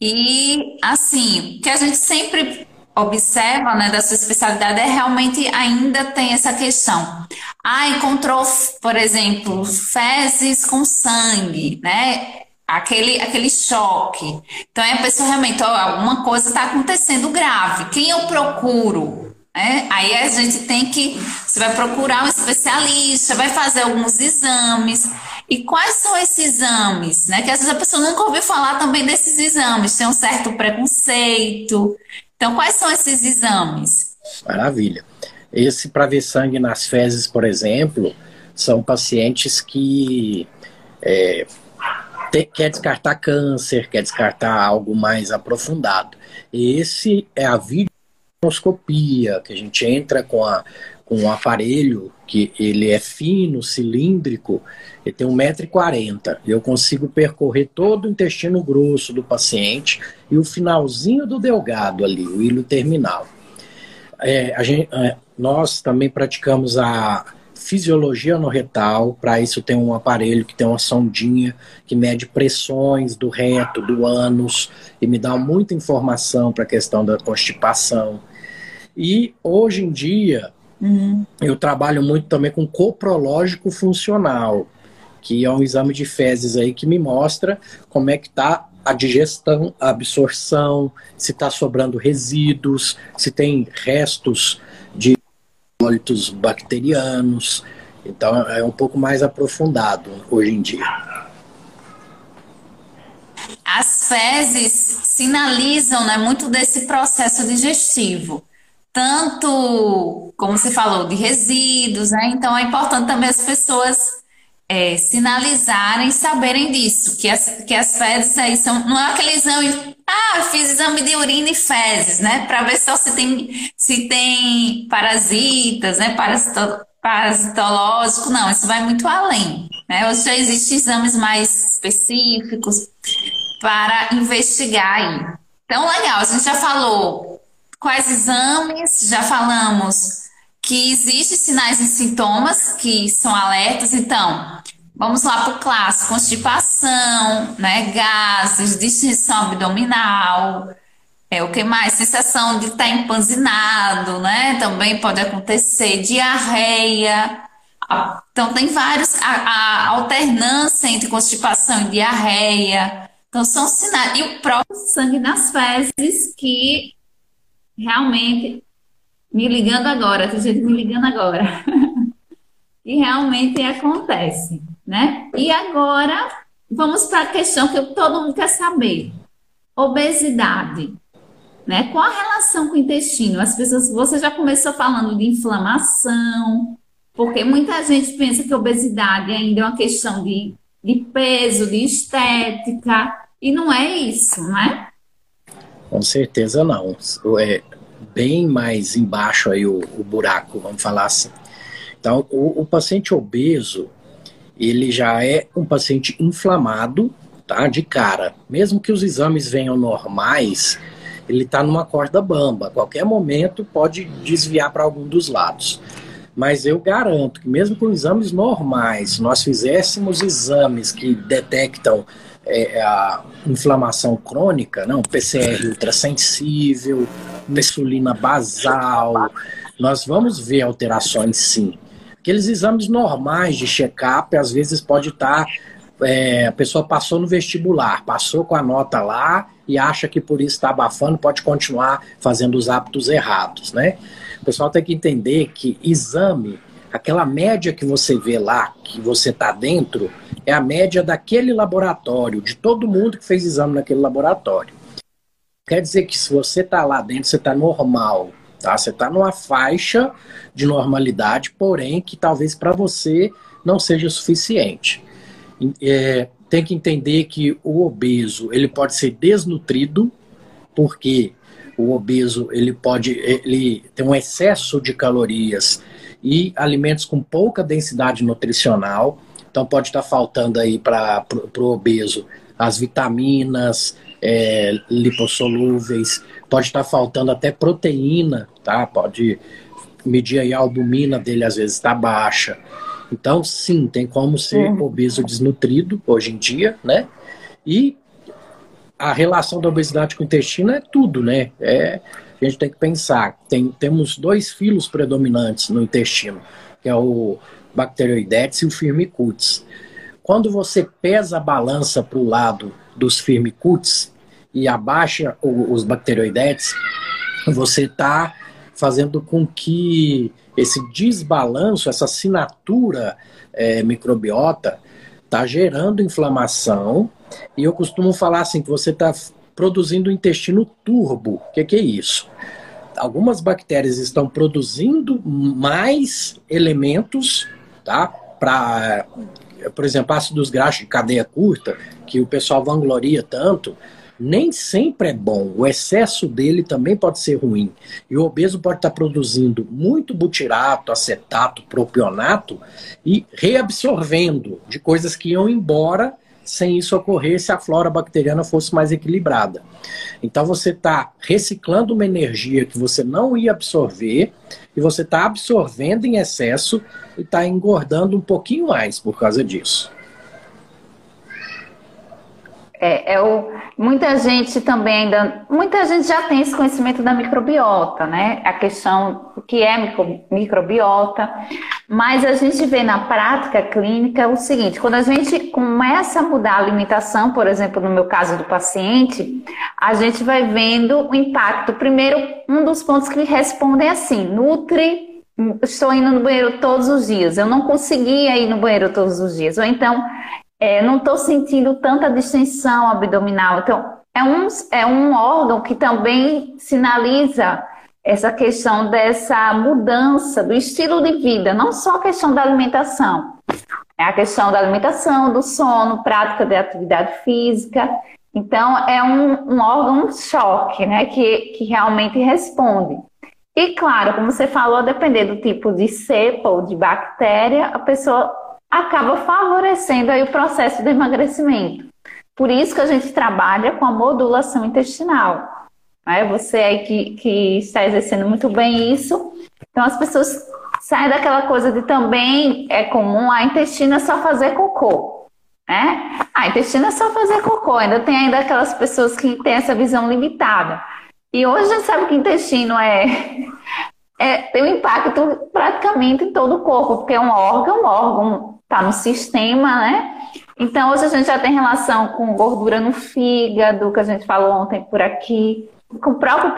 E 0.00 0.78
assim, 0.82 1.60
que 1.62 1.70
a 1.70 1.76
gente 1.76 1.96
sempre 1.96 2.66
observa, 2.96 3.74
né, 3.74 3.90
da 3.90 4.00
sua 4.00 4.14
especialidade 4.14 4.80
é 4.80 4.86
realmente 4.86 5.46
ainda 5.54 6.06
tem 6.06 6.32
essa 6.32 6.54
questão. 6.54 7.26
Ah, 7.62 7.88
encontrou, 7.88 8.42
por 8.80 8.96
exemplo, 8.96 9.64
fezes 9.64 10.64
com 10.64 10.84
sangue, 10.84 11.78
né? 11.82 12.42
Aquele, 12.66 13.20
aquele 13.20 13.50
choque. 13.50 14.40
Então, 14.72 14.82
a 14.82 14.96
pessoa 14.96 15.28
realmente, 15.28 15.62
alguma 15.62 16.24
coisa 16.24 16.48
está 16.48 16.64
acontecendo 16.64 17.28
grave. 17.28 17.90
Quem 17.90 18.08
eu 18.08 18.20
procuro? 18.26 19.26
É, 19.54 19.86
aí 19.90 20.14
a 20.14 20.28
gente 20.28 20.66
tem 20.66 20.90
que. 20.90 21.18
Você 21.46 21.58
vai 21.58 21.74
procurar 21.74 22.24
um 22.24 22.28
especialista, 22.28 23.34
vai 23.34 23.48
fazer 23.48 23.82
alguns 23.82 24.20
exames. 24.20 25.08
E 25.48 25.64
quais 25.64 25.94
são 25.96 26.16
esses 26.18 26.38
exames? 26.38 27.28
Né? 27.28 27.40
Que 27.40 27.50
às 27.50 27.60
vezes 27.60 27.72
a 27.72 27.78
pessoa 27.78 28.02
nunca 28.02 28.22
ouviu 28.24 28.42
falar 28.42 28.78
também 28.78 29.06
desses 29.06 29.38
exames, 29.38 29.96
tem 29.96 30.06
um 30.06 30.12
certo 30.12 30.52
preconceito. 30.54 31.96
Então, 32.36 32.54
quais 32.54 32.74
são 32.74 32.90
esses 32.90 33.22
exames? 33.22 34.16
Maravilha. 34.46 35.04
Esse 35.52 35.88
para 35.88 36.06
ver 36.06 36.20
sangue 36.20 36.58
nas 36.58 36.86
fezes, 36.86 37.26
por 37.26 37.44
exemplo, 37.44 38.14
são 38.54 38.82
pacientes 38.82 39.60
que 39.60 40.46
é, 41.00 41.46
te, 42.30 42.44
quer 42.44 42.70
descartar 42.70 43.14
câncer, 43.16 43.88
quer 43.88 44.02
descartar 44.02 44.52
algo 44.52 44.94
mais 44.94 45.30
aprofundado. 45.30 46.16
Esse 46.52 47.26
é 47.34 47.46
a 47.46 47.56
videoscopia, 47.56 49.40
que 49.40 49.52
a 49.52 49.56
gente 49.56 49.86
entra 49.86 50.22
com, 50.22 50.44
a, 50.44 50.62
com 51.04 51.16
um 51.16 51.30
aparelho 51.30 52.12
que 52.26 52.52
ele 52.58 52.90
é 52.90 52.98
fino, 52.98 53.62
cilíndrico, 53.62 54.60
ele 55.04 55.14
tem 55.14 55.26
1,40m. 55.26 56.38
Eu 56.46 56.60
consigo 56.60 57.08
percorrer 57.08 57.70
todo 57.74 58.06
o 58.06 58.10
intestino 58.10 58.62
grosso 58.62 59.12
do 59.12 59.22
paciente 59.22 60.00
e 60.30 60.36
o 60.36 60.44
finalzinho 60.44 61.26
do 61.26 61.38
delgado 61.38 62.04
ali, 62.04 62.26
o 62.26 62.42
hilo 62.42 62.62
terminal. 62.62 63.26
É, 64.20 64.62
gente, 64.64 64.88
é, 64.92 65.16
nós 65.38 65.80
também 65.80 66.08
praticamos 66.08 66.76
a 66.78 67.24
fisiologia 67.54 68.38
no 68.38 68.48
retal. 68.48 69.16
Para 69.20 69.40
isso 69.40 69.62
tem 69.62 69.76
um 69.76 69.94
aparelho 69.94 70.44
que 70.44 70.54
tem 70.54 70.66
uma 70.66 70.78
sondinha 70.78 71.54
que 71.86 71.96
mede 71.96 72.26
pressões 72.26 73.16
do 73.16 73.28
reto, 73.28 73.80
do 73.82 74.06
ânus 74.06 74.70
e 75.00 75.06
me 75.06 75.18
dá 75.18 75.36
muita 75.36 75.74
informação 75.74 76.52
para 76.52 76.64
a 76.64 76.66
questão 76.66 77.04
da 77.04 77.18
constipação. 77.18 78.20
E 78.96 79.34
hoje 79.42 79.84
em 79.84 79.90
dia 79.90 80.52
uhum. 80.80 81.24
eu 81.40 81.56
trabalho 81.56 82.02
muito 82.02 82.26
também 82.26 82.50
com 82.50 82.66
coprológico 82.66 83.70
funcional, 83.70 84.66
que 85.20 85.44
é 85.44 85.50
um 85.50 85.62
exame 85.62 85.92
de 85.92 86.04
fezes 86.04 86.56
aí 86.56 86.72
que 86.72 86.86
me 86.86 86.98
mostra 86.98 87.58
como 87.88 88.10
é 88.10 88.18
que 88.18 88.28
está 88.28 88.68
a 88.84 88.92
digestão, 88.92 89.74
a 89.80 89.88
absorção, 89.88 90.92
se 91.16 91.32
está 91.32 91.50
sobrando 91.50 91.98
resíduos, 91.98 92.96
se 93.16 93.32
tem 93.32 93.66
restos 93.84 94.60
de 94.94 95.16
ólitos 95.82 96.30
bacterianos. 96.30 97.64
Então 98.04 98.48
é 98.48 98.62
um 98.62 98.70
pouco 98.70 98.96
mais 98.96 99.22
aprofundado 99.22 100.10
hoje 100.30 100.52
em 100.52 100.62
dia. 100.62 100.86
As 103.64 104.08
fezes 104.08 104.72
sinalizam 104.72 106.06
né, 106.06 106.16
muito 106.16 106.48
desse 106.48 106.86
processo 106.86 107.46
digestivo. 107.46 108.44
Tanto, 108.96 110.32
como 110.38 110.56
você 110.56 110.70
falou, 110.70 111.06
de 111.06 111.14
resíduos, 111.14 112.12
né? 112.12 112.30
Então 112.34 112.56
é 112.56 112.62
importante 112.62 113.06
também 113.06 113.28
as 113.28 113.42
pessoas 113.42 113.98
é, 114.66 114.96
sinalizarem, 114.96 116.10
saberem 116.10 116.72
disso, 116.72 117.18
que 117.18 117.28
as, 117.28 117.62
que 117.66 117.74
as 117.74 117.98
fezes 117.98 118.38
aí 118.38 118.56
são, 118.56 118.88
não 118.88 118.98
é 118.98 119.12
aquele 119.12 119.32
exame, 119.32 119.94
ah, 120.06 120.40
fiz 120.44 120.70
exame 120.70 121.02
de 121.02 121.14
urina 121.14 121.50
e 121.50 121.54
fezes, 121.54 122.20
né, 122.20 122.46
para 122.46 122.62
ver 122.62 122.78
só 122.78 122.96
se 122.96 123.14
tem, 123.14 123.70
se 123.76 124.08
tem 124.08 124.88
parasitas, 124.88 125.98
né, 125.98 126.14
parasito, 126.14 126.80
parasitológico, 127.02 128.30
não, 128.30 128.50
isso 128.50 128.66
vai 128.66 128.82
muito 128.82 129.06
além, 129.06 129.68
né, 129.86 130.08
hoje 130.08 130.24
já 130.24 130.34
existem 130.34 130.78
exames 130.78 131.14
mais 131.14 131.74
específicos 131.74 132.88
para 133.60 134.08
investigar 134.14 134.94
aí. 134.94 135.36
Então, 135.66 135.86
legal, 135.86 136.20
a 136.20 136.24
gente 136.24 136.44
já 136.44 136.54
falou 136.54 137.36
quais 137.78 138.10
exames, 138.10 139.08
já 139.08 139.22
falamos 139.22 140.26
que 140.66 140.90
existem 140.90 141.38
sinais 141.38 141.80
e 141.80 141.86
sintomas 141.86 142.72
que 142.72 143.08
são 143.08 143.34
alertas. 143.34 143.94
Então, 143.94 144.60
vamos 144.94 145.22
lá 145.22 145.44
para 145.44 145.54
o 145.54 145.58
clássico: 145.60 146.14
constipação, 146.14 147.54
né, 147.58 147.92
gases, 147.92 148.78
distensão 148.78 149.52
abdominal. 149.52 150.74
É, 151.30 151.42
o 151.42 151.50
que 151.50 151.64
mais? 151.64 151.94
Sensação 151.94 152.58
de 152.58 152.66
estar 152.66 152.84
tá 152.84 152.88
empanzinado, 152.88 154.20
né? 154.20 154.58
Também 154.58 155.00
pode 155.00 155.20
acontecer 155.20 156.02
diarreia. 156.02 157.42
Então, 158.32 158.52
tem 158.52 158.68
vários. 158.68 159.20
A, 159.22 159.30
a 159.30 159.88
alternância 159.88 160.88
entre 160.88 161.08
constipação 161.08 161.82
e 161.82 161.90
diarreia. 161.90 163.10
Então, 163.28 163.44
são 163.44 163.66
sinais. 163.68 164.18
E 164.18 164.22
o 164.22 164.40
próprio 164.40 164.76
sangue 164.94 165.18
nas 165.18 165.50
fezes, 165.50 166.34
que 166.36 166.95
realmente 167.76 168.62
me 169.32 169.48
ligando 169.48 169.86
agora, 169.86 170.28
tem 170.28 170.40
gente 170.40 170.60
me 170.60 170.72
ligando 170.72 171.04
agora. 171.04 171.64
e 172.84 172.96
realmente 172.96 173.60
acontece, 173.62 174.62
né? 174.86 175.30
E 175.36 175.50
agora 175.50 176.46
vamos 176.70 177.04
para 177.04 177.22
a 177.22 177.26
questão 177.26 177.68
que 177.68 177.80
todo 177.94 178.22
mundo 178.22 178.34
quer 178.34 178.48
saber: 178.48 179.12
obesidade. 179.74 180.94
Né? 181.66 181.90
Qual 181.90 182.04
a 182.04 182.14
relação 182.14 182.68
com 182.68 182.74
o 182.74 182.78
intestino? 182.78 183.40
As 183.40 183.56
pessoas, 183.56 183.90
você 183.90 184.20
já 184.20 184.30
começou 184.30 184.72
falando 184.72 185.18
de 185.18 185.26
inflamação, 185.26 186.78
porque 187.12 187.42
muita 187.42 187.82
gente 187.82 188.12
pensa 188.12 188.44
que 188.44 188.54
obesidade 188.54 189.32
ainda 189.32 189.62
é 189.62 189.64
uma 189.64 189.76
questão 189.76 190.22
de, 190.22 190.54
de 190.82 190.94
peso, 191.12 191.66
de 191.68 191.84
estética, 191.84 193.26
e 193.42 193.50
não 193.50 193.72
é 193.72 193.96
isso, 193.96 194.40
não 194.40 194.56
é? 194.56 194.88
Com 195.88 196.02
certeza 196.02 196.64
não. 196.64 196.96
É, 197.38 197.62
bem 198.14 198.46
mais 198.46 198.96
embaixo 198.96 199.50
aí 199.50 199.66
o, 199.66 199.80
o 199.98 200.04
buraco, 200.04 200.58
vamos 200.58 200.82
falar 200.82 201.04
assim. 201.04 201.30
Então, 201.98 202.26
o, 202.30 202.60
o, 202.60 202.66
paciente 202.66 203.14
obeso, 203.14 203.88
ele 204.58 204.90
já 204.90 205.24
é 205.24 205.46
um 205.56 205.64
paciente 205.64 206.16
inflamado, 206.20 207.12
tá? 207.46 207.66
De 207.68 207.82
cara. 207.82 208.34
Mesmo 208.48 208.80
que 208.80 208.92
os 208.92 209.02
exames 209.02 209.48
venham 209.48 209.76
normais, 209.76 210.78
ele 211.28 211.44
está 211.44 211.62
numa 211.62 211.84
corda 211.84 212.22
bamba. 212.22 212.68
A 212.68 212.70
qualquer 212.70 213.04
momento 213.04 213.64
pode 213.64 214.04
desviar 214.24 214.72
para 214.72 214.84
algum 214.84 215.06
dos 215.06 215.28
lados. 215.28 215.80
Mas 216.34 216.66
eu 216.66 216.78
garanto 216.78 217.40
que 217.40 217.48
mesmo 217.48 217.76
com 217.76 217.90
exames 217.90 218.30
normais, 218.30 219.18
nós 219.18 219.42
fizéssemos 219.42 220.22
exames 220.22 220.92
que 220.92 221.14
detectam 221.14 222.04
é, 222.46 222.80
a 222.80 223.22
inflamação 223.46 224.16
crônica, 224.16 224.86
não, 224.86 225.02
PCR 225.02 225.66
ultrassensível, 225.66 227.06
insulina 227.48 228.14
basal, 228.14 229.30
nós 229.78 230.06
vamos 230.06 230.38
ver 230.38 230.62
alterações 230.62 231.36
sim. 231.36 231.78
Aqueles 232.18 232.48
exames 232.48 232.88
normais 232.88 233.56
de 233.56 233.66
check-up, 233.66 234.36
às 234.36 234.50
vezes 234.50 234.80
pode 234.80 235.10
estar. 235.10 235.44
Tá, 235.44 235.52
é, 236.02 236.46
a 236.46 236.52
pessoa 236.52 236.86
passou 236.86 237.18
no 237.18 237.26
vestibular, 237.26 238.04
passou 238.04 238.44
com 238.44 238.54
a 238.54 238.62
nota 238.62 239.00
lá 239.00 239.48
e 239.66 239.78
acha 239.78 240.06
que 240.06 240.20
por 240.20 240.40
isso 240.40 240.56
está 240.56 240.70
abafando, 240.70 241.16
pode 241.16 241.42
continuar 241.42 242.02
fazendo 242.20 242.56
os 242.56 242.68
hábitos 242.68 243.08
errados, 243.08 243.72
né? 243.72 243.96
O 244.42 244.44
pessoal 244.44 244.70
tem 244.70 244.84
que 244.84 244.92
entender 244.92 245.52
que 245.54 245.78
exame, 245.82 246.58
aquela 246.96 247.24
média 247.24 247.72
que 247.72 247.84
você 247.84 248.18
vê 248.18 248.38
lá, 248.38 248.74
que 248.82 249.00
você 249.00 249.30
está 249.30 249.52
dentro, 249.52 250.10
é 250.44 250.52
a 250.52 250.60
média 250.60 251.02
daquele 251.02 251.52
laboratório, 251.52 252.40
de 252.40 252.56
todo 252.56 252.88
mundo 252.88 253.18
que 253.18 253.24
fez 253.24 253.44
exame 253.44 253.74
naquele 253.74 254.00
laboratório. 254.00 254.74
Quer 255.66 255.80
dizer 255.80 256.04
que 256.04 256.16
se 256.16 256.32
você 256.32 256.60
está 256.60 256.84
lá 256.84 257.00
dentro, 257.00 257.24
você 257.24 257.36
está 257.36 257.54
normal, 257.54 258.30
tá? 258.60 258.76
Você 258.76 258.90
está 258.90 259.10
numa 259.10 259.32
faixa 259.32 260.12
de 260.54 260.66
normalidade, 260.66 261.52
porém 261.52 262.00
que 262.00 262.16
talvez 262.16 262.54
para 262.54 262.72
você 262.72 263.30
não 263.64 263.78
seja 263.78 264.08
suficiente. 264.08 265.02
É, 265.82 266.28
tem 266.48 266.64
que 266.64 266.74
entender 266.74 267.24
que 267.24 267.58
o 267.64 267.84
obeso 267.84 268.52
ele 268.52 268.68
pode 268.68 268.94
ser 268.94 269.10
desnutrido, 269.10 270.10
porque 270.74 271.32
o 271.76 271.92
obeso 271.92 272.48
ele 272.52 272.72
pode 272.72 273.10
ele 273.12 273.84
tem 273.94 274.06
um 274.06 274.14
excesso 274.14 274.80
de 274.80 274.94
calorias 274.94 275.82
e 276.28 276.52
alimentos 276.56 277.04
com 277.04 277.22
pouca 277.22 277.62
densidade 277.62 278.24
nutricional. 278.24 279.16
Então 279.48 279.64
pode 279.64 279.86
estar 279.86 280.02
faltando 280.02 280.58
aí 280.58 280.76
para 280.76 281.24
o 281.56 281.64
obeso 281.66 282.26
as 282.58 282.78
vitaminas, 282.78 283.96
é, 284.20 284.76
lipossolúveis, 284.90 286.24
pode 286.50 286.66
estar 286.66 286.82
faltando 286.82 287.30
até 287.30 287.52
proteína, 287.52 288.48
tá? 288.64 288.84
Pode 288.86 289.38
medir 290.04 290.40
aí 290.40 290.52
a 290.52 290.58
albumina 290.58 291.16
dele 291.16 291.44
às 291.44 291.54
vezes 291.54 291.76
está 291.76 291.94
baixa. 291.94 292.58
Então, 293.12 293.44
sim, 293.44 293.86
tem 293.86 294.04
como 294.04 294.36
ser 294.36 294.68
uhum. 294.68 294.82
obeso 294.82 295.22
desnutrido 295.22 296.02
hoje 296.04 296.32
em 296.32 296.36
dia, 296.36 296.76
né? 296.82 297.06
E 297.64 297.96
a 298.98 299.12
relação 299.12 299.60
da 299.60 299.68
obesidade 299.68 300.16
com 300.16 300.24
o 300.24 300.26
intestino 300.26 300.72
é 300.72 300.80
tudo, 300.80 301.22
né? 301.22 301.52
É, 301.60 302.00
a 302.44 302.48
gente 302.48 302.58
tem 302.58 302.70
que 302.70 302.76
pensar. 302.76 303.38
Tem, 303.48 303.68
temos 303.78 304.18
dois 304.18 304.50
filos 304.50 304.88
predominantes 304.88 305.70
no 305.70 305.82
intestino, 305.82 306.40
que 306.82 306.88
é 306.88 306.94
o 306.94 307.38
Bacteroidetes 307.74 308.62
e 308.62 308.66
o 308.66 308.70
Firmicutes. 308.70 309.64
Quando 310.22 310.50
você 310.50 310.88
pesa 311.00 311.36
a 311.36 311.40
balança 311.40 312.02
para 312.02 312.18
o 312.18 312.28
lado 312.28 312.72
dos 312.96 313.18
Firmicutes 313.18 314.12
e 314.52 314.66
abaixa 314.66 315.36
os 315.42 315.84
Bacteroidetes, 315.84 316.74
você 317.46 317.84
está 317.84 318.34
fazendo 318.74 319.20
com 319.20 319.46
que 319.46 320.32
esse 320.56 320.80
desbalanço, 320.92 321.88
essa 321.88 322.06
assinatura 322.06 323.16
é, 323.52 323.82
microbiota, 323.82 324.78
está 325.24 325.46
gerando 325.46 326.02
inflamação. 326.02 327.10
E 327.56 327.64
eu 327.64 327.72
costumo 327.72 328.12
falar 328.12 328.40
assim 328.40 328.62
que 328.62 328.68
você 328.68 328.90
está 328.90 329.12
produzindo 329.56 330.10
intestino 330.10 330.64
turbo. 330.84 331.42
O 331.48 331.52
que, 331.52 331.64
que 331.64 331.74
é 331.74 331.80
isso? 331.80 332.28
Algumas 332.96 333.40
bactérias 333.40 333.98
estão 333.98 334.28
produzindo 334.28 335.20
mais 335.24 336.40
elementos 336.48 337.48
tá? 337.86 338.08
Para, 338.08 339.06
por 339.74 339.84
exemplo, 339.84 340.14
ácidos 340.14 340.50
graxos 340.50 340.80
de 340.80 340.86
cadeia 340.86 341.24
curta, 341.24 341.78
que 342.06 342.20
o 342.20 342.26
pessoal 342.26 342.62
vangloria 342.62 343.22
tanto, 343.22 343.74
nem 344.18 344.50
sempre 344.50 345.10
é 345.10 345.14
bom. 345.14 345.52
O 345.56 345.66
excesso 345.66 346.26
dele 346.26 346.62
também 346.62 346.96
pode 346.96 347.20
ser 347.20 347.36
ruim. 347.36 347.72
E 348.10 348.16
o 348.16 348.24
obeso 348.24 348.58
pode 348.58 348.78
estar 348.78 348.90
produzindo 348.90 349.66
muito 349.70 350.12
butirato, 350.12 350.90
acetato, 350.90 351.62
propionato 351.62 352.60
e 353.04 353.24
reabsorvendo 353.32 354.60
de 354.68 354.78
coisas 354.78 355.14
que 355.14 355.30
iam 355.30 355.48
embora 355.48 356.14
sem 356.46 356.78
isso 356.78 356.96
ocorrer 356.96 357.40
se 357.40 357.52
a 357.52 357.58
flora 357.58 357.90
bacteriana 357.90 358.44
fosse 358.44 358.74
mais 358.74 358.92
equilibrada. 358.92 359.62
Então 360.22 360.46
você 360.46 360.70
está 360.70 361.12
reciclando 361.18 361.92
uma 361.92 362.06
energia 362.06 362.64
que 362.64 362.78
você 362.78 363.04
não 363.04 363.36
ia 363.36 363.50
absorver 363.50 364.32
e 364.76 364.80
você 364.80 365.02
está 365.02 365.26
absorvendo 365.26 366.06
em 366.06 366.16
excesso 366.16 366.80
e 367.18 367.22
está 367.22 367.46
engordando 367.46 368.16
um 368.16 368.20
pouquinho 368.20 368.68
mais 368.68 368.98
por 368.98 369.18
causa 369.18 369.42
disso. 369.42 369.90
É, 372.80 373.14
é 373.14 373.22
o, 373.22 373.50
muita 373.76 374.16
gente 374.16 374.60
também 374.60 375.04
ainda, 375.04 375.46
muita 375.48 375.84
gente 375.86 376.06
já 376.06 376.22
tem 376.22 376.40
esse 376.40 376.54
conhecimento 376.54 377.02
da 377.02 377.14
microbiota, 377.14 378.06
né? 378.06 378.42
A 378.44 378.52
questão 378.54 379.32
do 379.34 379.42
que 379.42 379.62
é 379.62 379.78
micro, 379.78 380.20
microbiota, 380.30 381.32
mas 381.88 382.24
a 382.24 382.32
gente 382.34 382.64
vê 382.66 382.82
na 382.82 383.00
prática 383.00 383.62
clínica 383.62 384.28
o 384.28 384.36
seguinte: 384.36 384.80
quando 384.80 384.94
a 384.94 385.02
gente 385.02 385.38
começa 385.50 386.20
a 386.20 386.22
mudar 386.22 386.54
a 386.54 386.58
alimentação, 386.58 387.32
por 387.32 387.46
exemplo, 387.46 387.82
no 387.82 387.90
meu 387.90 388.06
caso 388.06 388.36
do 388.36 388.44
paciente, 388.44 389.44
a 389.80 389.94
gente 389.94 390.22
vai 390.22 390.46
vendo 390.48 391.08
o 391.08 391.14
impacto. 391.14 391.74
Primeiro, 391.74 392.18
um 392.48 392.64
dos 392.64 392.82
pontos 392.82 393.08
que 393.08 393.22
respondem 393.24 393.88
é 393.88 393.90
assim: 393.90 394.26
nutre 394.26 395.16
estou 395.62 395.92
indo 395.92 396.10
no 396.10 396.20
banheiro 396.20 396.58
todos 396.58 396.88
os 396.88 397.06
dias, 397.06 397.36
eu 397.36 397.46
não 397.46 397.62
conseguia 397.62 398.38
ir 398.38 398.48
no 398.48 398.56
banheiro 398.56 398.92
todos 398.92 399.20
os 399.20 399.36
dias. 399.36 399.58
Ou 399.58 399.64
então, 399.64 400.02
é, 400.58 400.82
não 400.82 400.98
estou 400.98 401.16
sentindo 401.16 401.74
tanta 401.76 402.10
distensão 402.10 402.88
abdominal. 402.88 403.60
Então, 403.60 403.96
é 404.14 404.22
um, 404.22 404.46
é 404.72 404.86
um 404.86 405.14
órgão 405.14 405.60
que 405.60 405.74
também 405.74 406.54
sinaliza 406.58 407.62
essa 408.02 408.32
questão 408.32 408.88
dessa 408.88 409.52
mudança 409.54 410.42
do 410.42 410.54
estilo 410.54 411.02
de 411.02 411.14
vida, 411.18 411.52
não 411.52 411.72
só 411.72 411.96
a 411.96 412.00
questão 412.02 412.32
da 412.32 412.42
alimentação. 412.42 413.36
É 413.98 414.04
a 414.04 414.12
questão 414.12 414.52
da 414.52 414.58
alimentação, 414.58 415.32
do 415.32 415.42
sono, 415.42 416.02
prática 416.02 416.46
de 416.46 416.54
atividade 416.54 417.18
física. 417.24 417.88
Então, 418.34 418.78
é 418.88 419.02
um, 419.02 419.54
um 419.54 419.60
órgão 419.60 420.12
choque, 420.12 420.86
né, 420.86 421.06
que, 421.06 421.38
que 421.56 421.64
realmente 421.64 422.18
responde. 422.18 422.98
E 423.56 423.74
claro, 423.74 424.14
como 424.14 424.30
você 424.30 424.46
falou, 424.46 424.82
depender 424.82 425.24
do 425.24 425.40
tipo 425.40 425.72
de 425.72 425.88
cepa 425.88 426.48
ou 426.48 426.62
de 426.62 426.76
bactéria, 426.76 427.68
a 427.68 427.78
pessoa 427.78 428.30
acaba 428.70 429.16
favorecendo 429.18 430.10
aí 430.10 430.22
o 430.22 430.32
processo 430.32 430.82
de 430.82 430.90
emagrecimento. 430.90 431.86
Por 432.34 432.50
isso 432.50 432.74
que 432.74 432.80
a 432.80 432.86
gente 432.86 433.12
trabalha 433.12 433.72
com 433.72 433.86
a 433.86 433.90
modulação 433.90 434.64
intestinal. 434.64 435.68
Né? 436.06 436.24
Você 436.26 436.58
aí 436.58 436.78
que, 436.80 437.10
que 437.16 437.58
está 437.58 437.84
exercendo 437.84 438.28
muito 438.28 438.48
bem 438.48 438.92
isso. 438.92 439.32
Então 439.70 439.84
as 439.84 439.96
pessoas 439.98 440.46
saem 440.80 441.08
daquela 441.08 441.42
coisa 441.42 441.72
de 441.72 441.82
também 441.82 442.66
é 442.70 442.84
comum 442.84 443.30
a 443.30 443.42
intestino 443.44 443.94
é 443.94 443.98
só 443.98 444.18
fazer 444.18 444.54
cocô. 444.54 445.28
Né? 445.68 446.20
A 446.34 446.48
intestino 446.48 446.86
é 446.86 446.90
só 446.90 447.10
fazer 447.10 447.40
cocô. 447.42 447.76
Ainda 447.78 448.00
tem 448.00 448.16
ainda 448.16 448.38
aquelas 448.38 448.74
pessoas 448.74 449.16
que 449.16 449.42
têm 449.42 449.54
essa 449.54 449.74
visão 449.74 450.08
limitada. 450.08 450.82
E 451.32 451.46
hoje 451.46 451.64
a 451.64 451.74
gente 451.74 451.86
sabe 451.86 452.06
que 452.06 452.14
intestino 452.14 452.78
é, 452.78 453.06
é 454.20 454.42
tem 454.42 454.62
um 454.62 454.76
impacto 454.76 455.48
praticamente 455.52 456.24
em 456.24 456.32
todo 456.32 456.56
o 456.56 456.60
corpo, 456.60 456.98
porque 456.98 457.14
é 457.14 457.20
um 457.20 457.30
órgão, 457.30 457.82
um 457.82 457.86
órgão 457.86 458.55
está 458.66 458.82
no 458.82 458.92
sistema, 458.92 459.80
né? 459.80 460.18
Então, 460.58 460.90
hoje 460.90 461.04
a 461.04 461.08
gente 461.08 461.26
já 461.26 461.38
tem 461.38 461.54
relação 461.54 462.08
com 462.08 462.34
gordura 462.34 462.80
no 462.80 462.92
fígado, 462.92 463.92
que 463.92 464.00
a 464.00 464.04
gente 464.04 464.26
falou 464.26 464.50
ontem 464.50 464.82
por 464.84 465.00
aqui, 465.00 465.68
com 466.02 466.10
o 466.10 466.18
próprio 466.18 466.52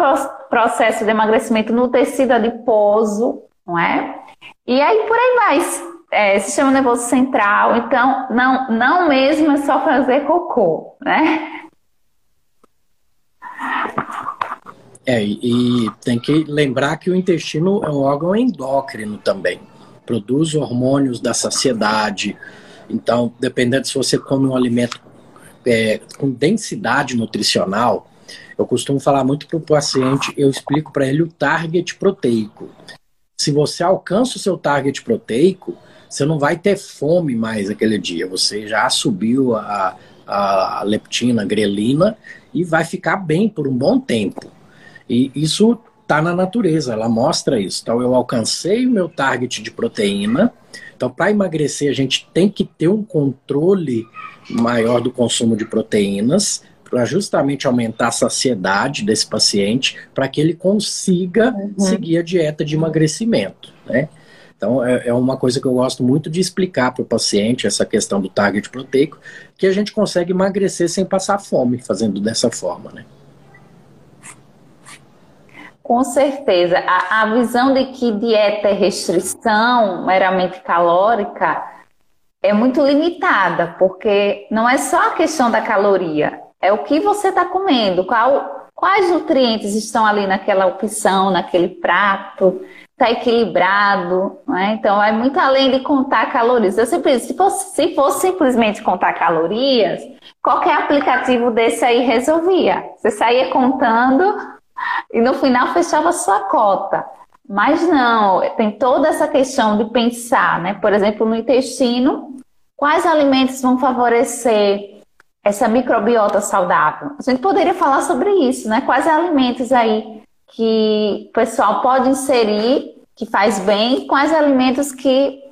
processo 0.49 1.05
de 1.05 1.11
emagrecimento 1.11 1.73
no 1.73 1.89
tecido 1.89 2.33
adiposo, 2.33 3.43
não 3.67 3.79
é? 3.79 4.19
E 4.67 4.81
aí 4.81 5.07
por 5.07 5.17
aí 5.17 5.37
vai. 5.37 5.99
É, 6.11 6.39
sistema 6.39 6.71
nervoso 6.71 7.03
central, 7.03 7.77
então 7.77 8.29
não, 8.31 8.71
não 8.71 9.09
mesmo 9.09 9.53
é 9.53 9.59
só 9.59 9.85
fazer 9.85 10.21
cocô, 10.21 10.97
né? 11.03 11.69
É, 15.05 15.23
e 15.23 15.91
tem 16.03 16.19
que 16.19 16.45
lembrar 16.45 16.97
que 16.97 17.11
o 17.11 17.15
intestino 17.15 17.85
é 17.85 17.91
um 17.91 18.01
órgão 18.01 18.35
endócrino 18.35 19.19
também 19.19 19.61
produz 20.09 20.55
hormônios 20.55 21.21
da 21.21 21.35
saciedade. 21.35 22.35
Então, 22.89 23.31
dependendo 23.39 23.87
se 23.87 23.95
você 23.95 24.17
come 24.17 24.47
um 24.47 24.57
alimento 24.57 24.99
é, 25.67 26.01
com 26.17 26.31
densidade 26.31 27.15
nutricional, 27.15 28.11
eu 28.57 28.67
costumo 28.67 28.99
falar 28.99 29.23
muito 29.23 29.47
para 29.47 29.59
o 29.59 29.61
paciente, 29.61 30.33
eu 30.35 30.49
explico 30.49 30.91
para 30.91 31.07
ele 31.07 31.23
o 31.23 31.29
target 31.29 31.95
proteico. 31.97 32.71
Se 33.39 33.53
você 33.53 33.85
alcança 33.85 34.39
o 34.39 34.41
seu 34.41 34.57
target 34.57 35.03
proteico, 35.03 35.77
você 36.09 36.25
não 36.25 36.39
vai 36.39 36.57
ter 36.57 36.79
fome 36.79 37.37
mais 37.37 37.69
aquele 37.69 37.99
dia. 37.99 38.27
Você 38.27 38.67
já 38.67 38.89
subiu 38.89 39.55
a, 39.55 39.95
a 40.27 40.83
leptina, 40.87 41.43
a 41.43 41.45
grelina 41.45 42.17
e 42.55 42.65
vai 42.65 42.83
ficar 42.83 43.19
bem 43.19 43.47
por 43.47 43.69
um 43.69 43.77
bom 43.77 44.01
tempo. 44.01 44.51
E 45.09 45.31
isso 45.35 45.79
está 46.09 46.23
na 46.23 46.35
natureza, 46.35 46.95
ela 46.95 47.07
mostra 47.07 47.61
isso. 47.61 47.81
Então, 47.83 48.01
eu 48.01 48.15
alcancei 48.15 48.87
o 48.87 48.91
meu 48.91 49.11
target 49.11 49.63
de 49.63 49.71
proteína. 49.71 50.51
Então, 50.97 51.11
para 51.11 51.31
emagrecer, 51.31 51.91
a 51.91 51.95
gente 51.95 52.27
tem 52.33 52.49
que 52.49 52.65
ter 52.65 52.89
um 52.89 53.03
controle 53.03 54.07
maior 54.49 55.03
do 55.03 55.13
consumo 55.13 55.55
de 55.55 55.67
proteínas 55.67 56.63
para 56.83 57.05
justamente 57.05 57.67
aumentar 57.67 58.09
a 58.09 58.13
saciedade 58.13 59.05
desse 59.05 59.27
paciente, 59.27 59.99
para 60.15 60.27
que 60.27 60.41
ele 60.41 60.55
consiga 60.55 61.53
uhum. 61.53 61.75
seguir 61.79 62.17
a 62.17 62.23
dieta 62.23 62.65
de 62.65 62.75
emagrecimento, 62.75 63.75
né? 63.87 64.09
Então, 64.57 64.83
é, 64.83 65.09
é 65.09 65.15
uma 65.15 65.37
coisa 65.37 65.61
que 65.61 65.67
eu 65.67 65.75
gosto 65.75 66.03
muito 66.03 66.31
de 66.31 66.41
explicar 66.41 66.93
para 66.93 67.03
o 67.03 67.07
paciente, 67.07 67.67
essa 67.67 67.85
questão 67.85 68.19
do 68.19 68.31
target 68.31 68.71
proteico, 68.71 69.21
que 69.59 69.67
a 69.67 69.73
gente 69.73 69.93
consegue 69.93 70.33
emagrecer 70.33 70.89
sem 70.89 71.05
passar 71.05 71.39
fome, 71.39 71.79
fazendo 71.79 72.19
dessa 72.19 72.51
forma, 72.51 72.91
né? 72.91 73.05
Com 75.89 76.05
certeza. 76.05 76.85
A, 76.87 77.23
a 77.23 77.27
visão 77.33 77.73
de 77.73 77.87
que 77.87 78.13
dieta 78.13 78.69
é 78.69 78.73
restrição 78.75 80.05
meramente 80.05 80.61
calórica 80.61 81.65
é 82.43 82.53
muito 82.53 82.83
limitada, 82.83 83.75
porque 83.79 84.47
não 84.51 84.69
é 84.69 84.77
só 84.77 85.09
a 85.09 85.13
questão 85.13 85.51
da 85.51 85.63
caloria, 85.63 86.43
é 86.61 86.71
o 86.71 86.85
que 86.85 87.01
você 87.01 87.29
está 87.29 87.47
comendo, 87.47 88.05
qual, 88.05 88.69
quais 88.75 89.11
nutrientes 89.11 89.75
estão 89.75 90.05
ali 90.05 90.27
naquela 90.27 90.67
opção, 90.67 91.31
naquele 91.31 91.69
prato, 91.69 92.61
está 92.93 93.11
equilibrado, 93.11 94.39
né? 94.47 94.77
então 94.79 95.03
é 95.03 95.11
muito 95.11 95.41
além 95.41 95.71
de 95.71 95.81
contar 95.81 96.31
calorias. 96.31 96.77
Eu 96.77 96.85
sempre 96.85 97.19
se 97.19 97.35
fosse, 97.35 97.75
se 97.75 97.95
fosse 97.95 98.27
simplesmente 98.27 98.83
contar 98.83 99.15
calorias, 99.15 100.03
qualquer 100.43 100.75
aplicativo 100.83 101.51
desse 101.51 101.83
aí 101.83 102.01
resolvia. 102.01 102.85
Você 102.99 103.11
saía 103.11 103.51
contando 103.51 104.58
e 105.13 105.21
no 105.21 105.35
final 105.35 105.69
fechava 105.69 106.13
sua 106.13 106.41
cota. 106.41 107.05
Mas 107.49 107.83
não, 107.89 108.41
tem 108.57 108.73
toda 108.73 109.09
essa 109.09 109.27
questão 109.27 109.79
de 109.79 109.87
pensar, 109.87 110.61
né? 110.61 110.75
Por 110.75 110.93
exemplo, 110.93 111.27
no 111.27 111.35
intestino, 111.35 112.37
quais 112.77 113.07
alimentos 113.07 113.63
vão 113.63 113.79
favorecer 113.79 115.01
essa 115.43 115.67
microbiota 115.67 116.43
saudável? 116.43 117.13
A 117.19 117.23
gente 117.23 117.41
poderia 117.41 117.73
falar 117.73 118.03
sobre 118.03 118.31
isso, 118.31 118.69
né? 118.69 118.83
Quais 118.83 119.07
alimentos 119.07 119.73
aí 119.73 120.23
que 120.49 121.27
o 121.31 121.33
pessoal 121.33 121.81
pode 121.81 122.11
inserir 122.11 122.99
que 123.17 123.27
faz 123.27 123.59
bem, 123.61 124.07
quais 124.07 124.33
alimentos 124.33 124.93
que 124.93 125.43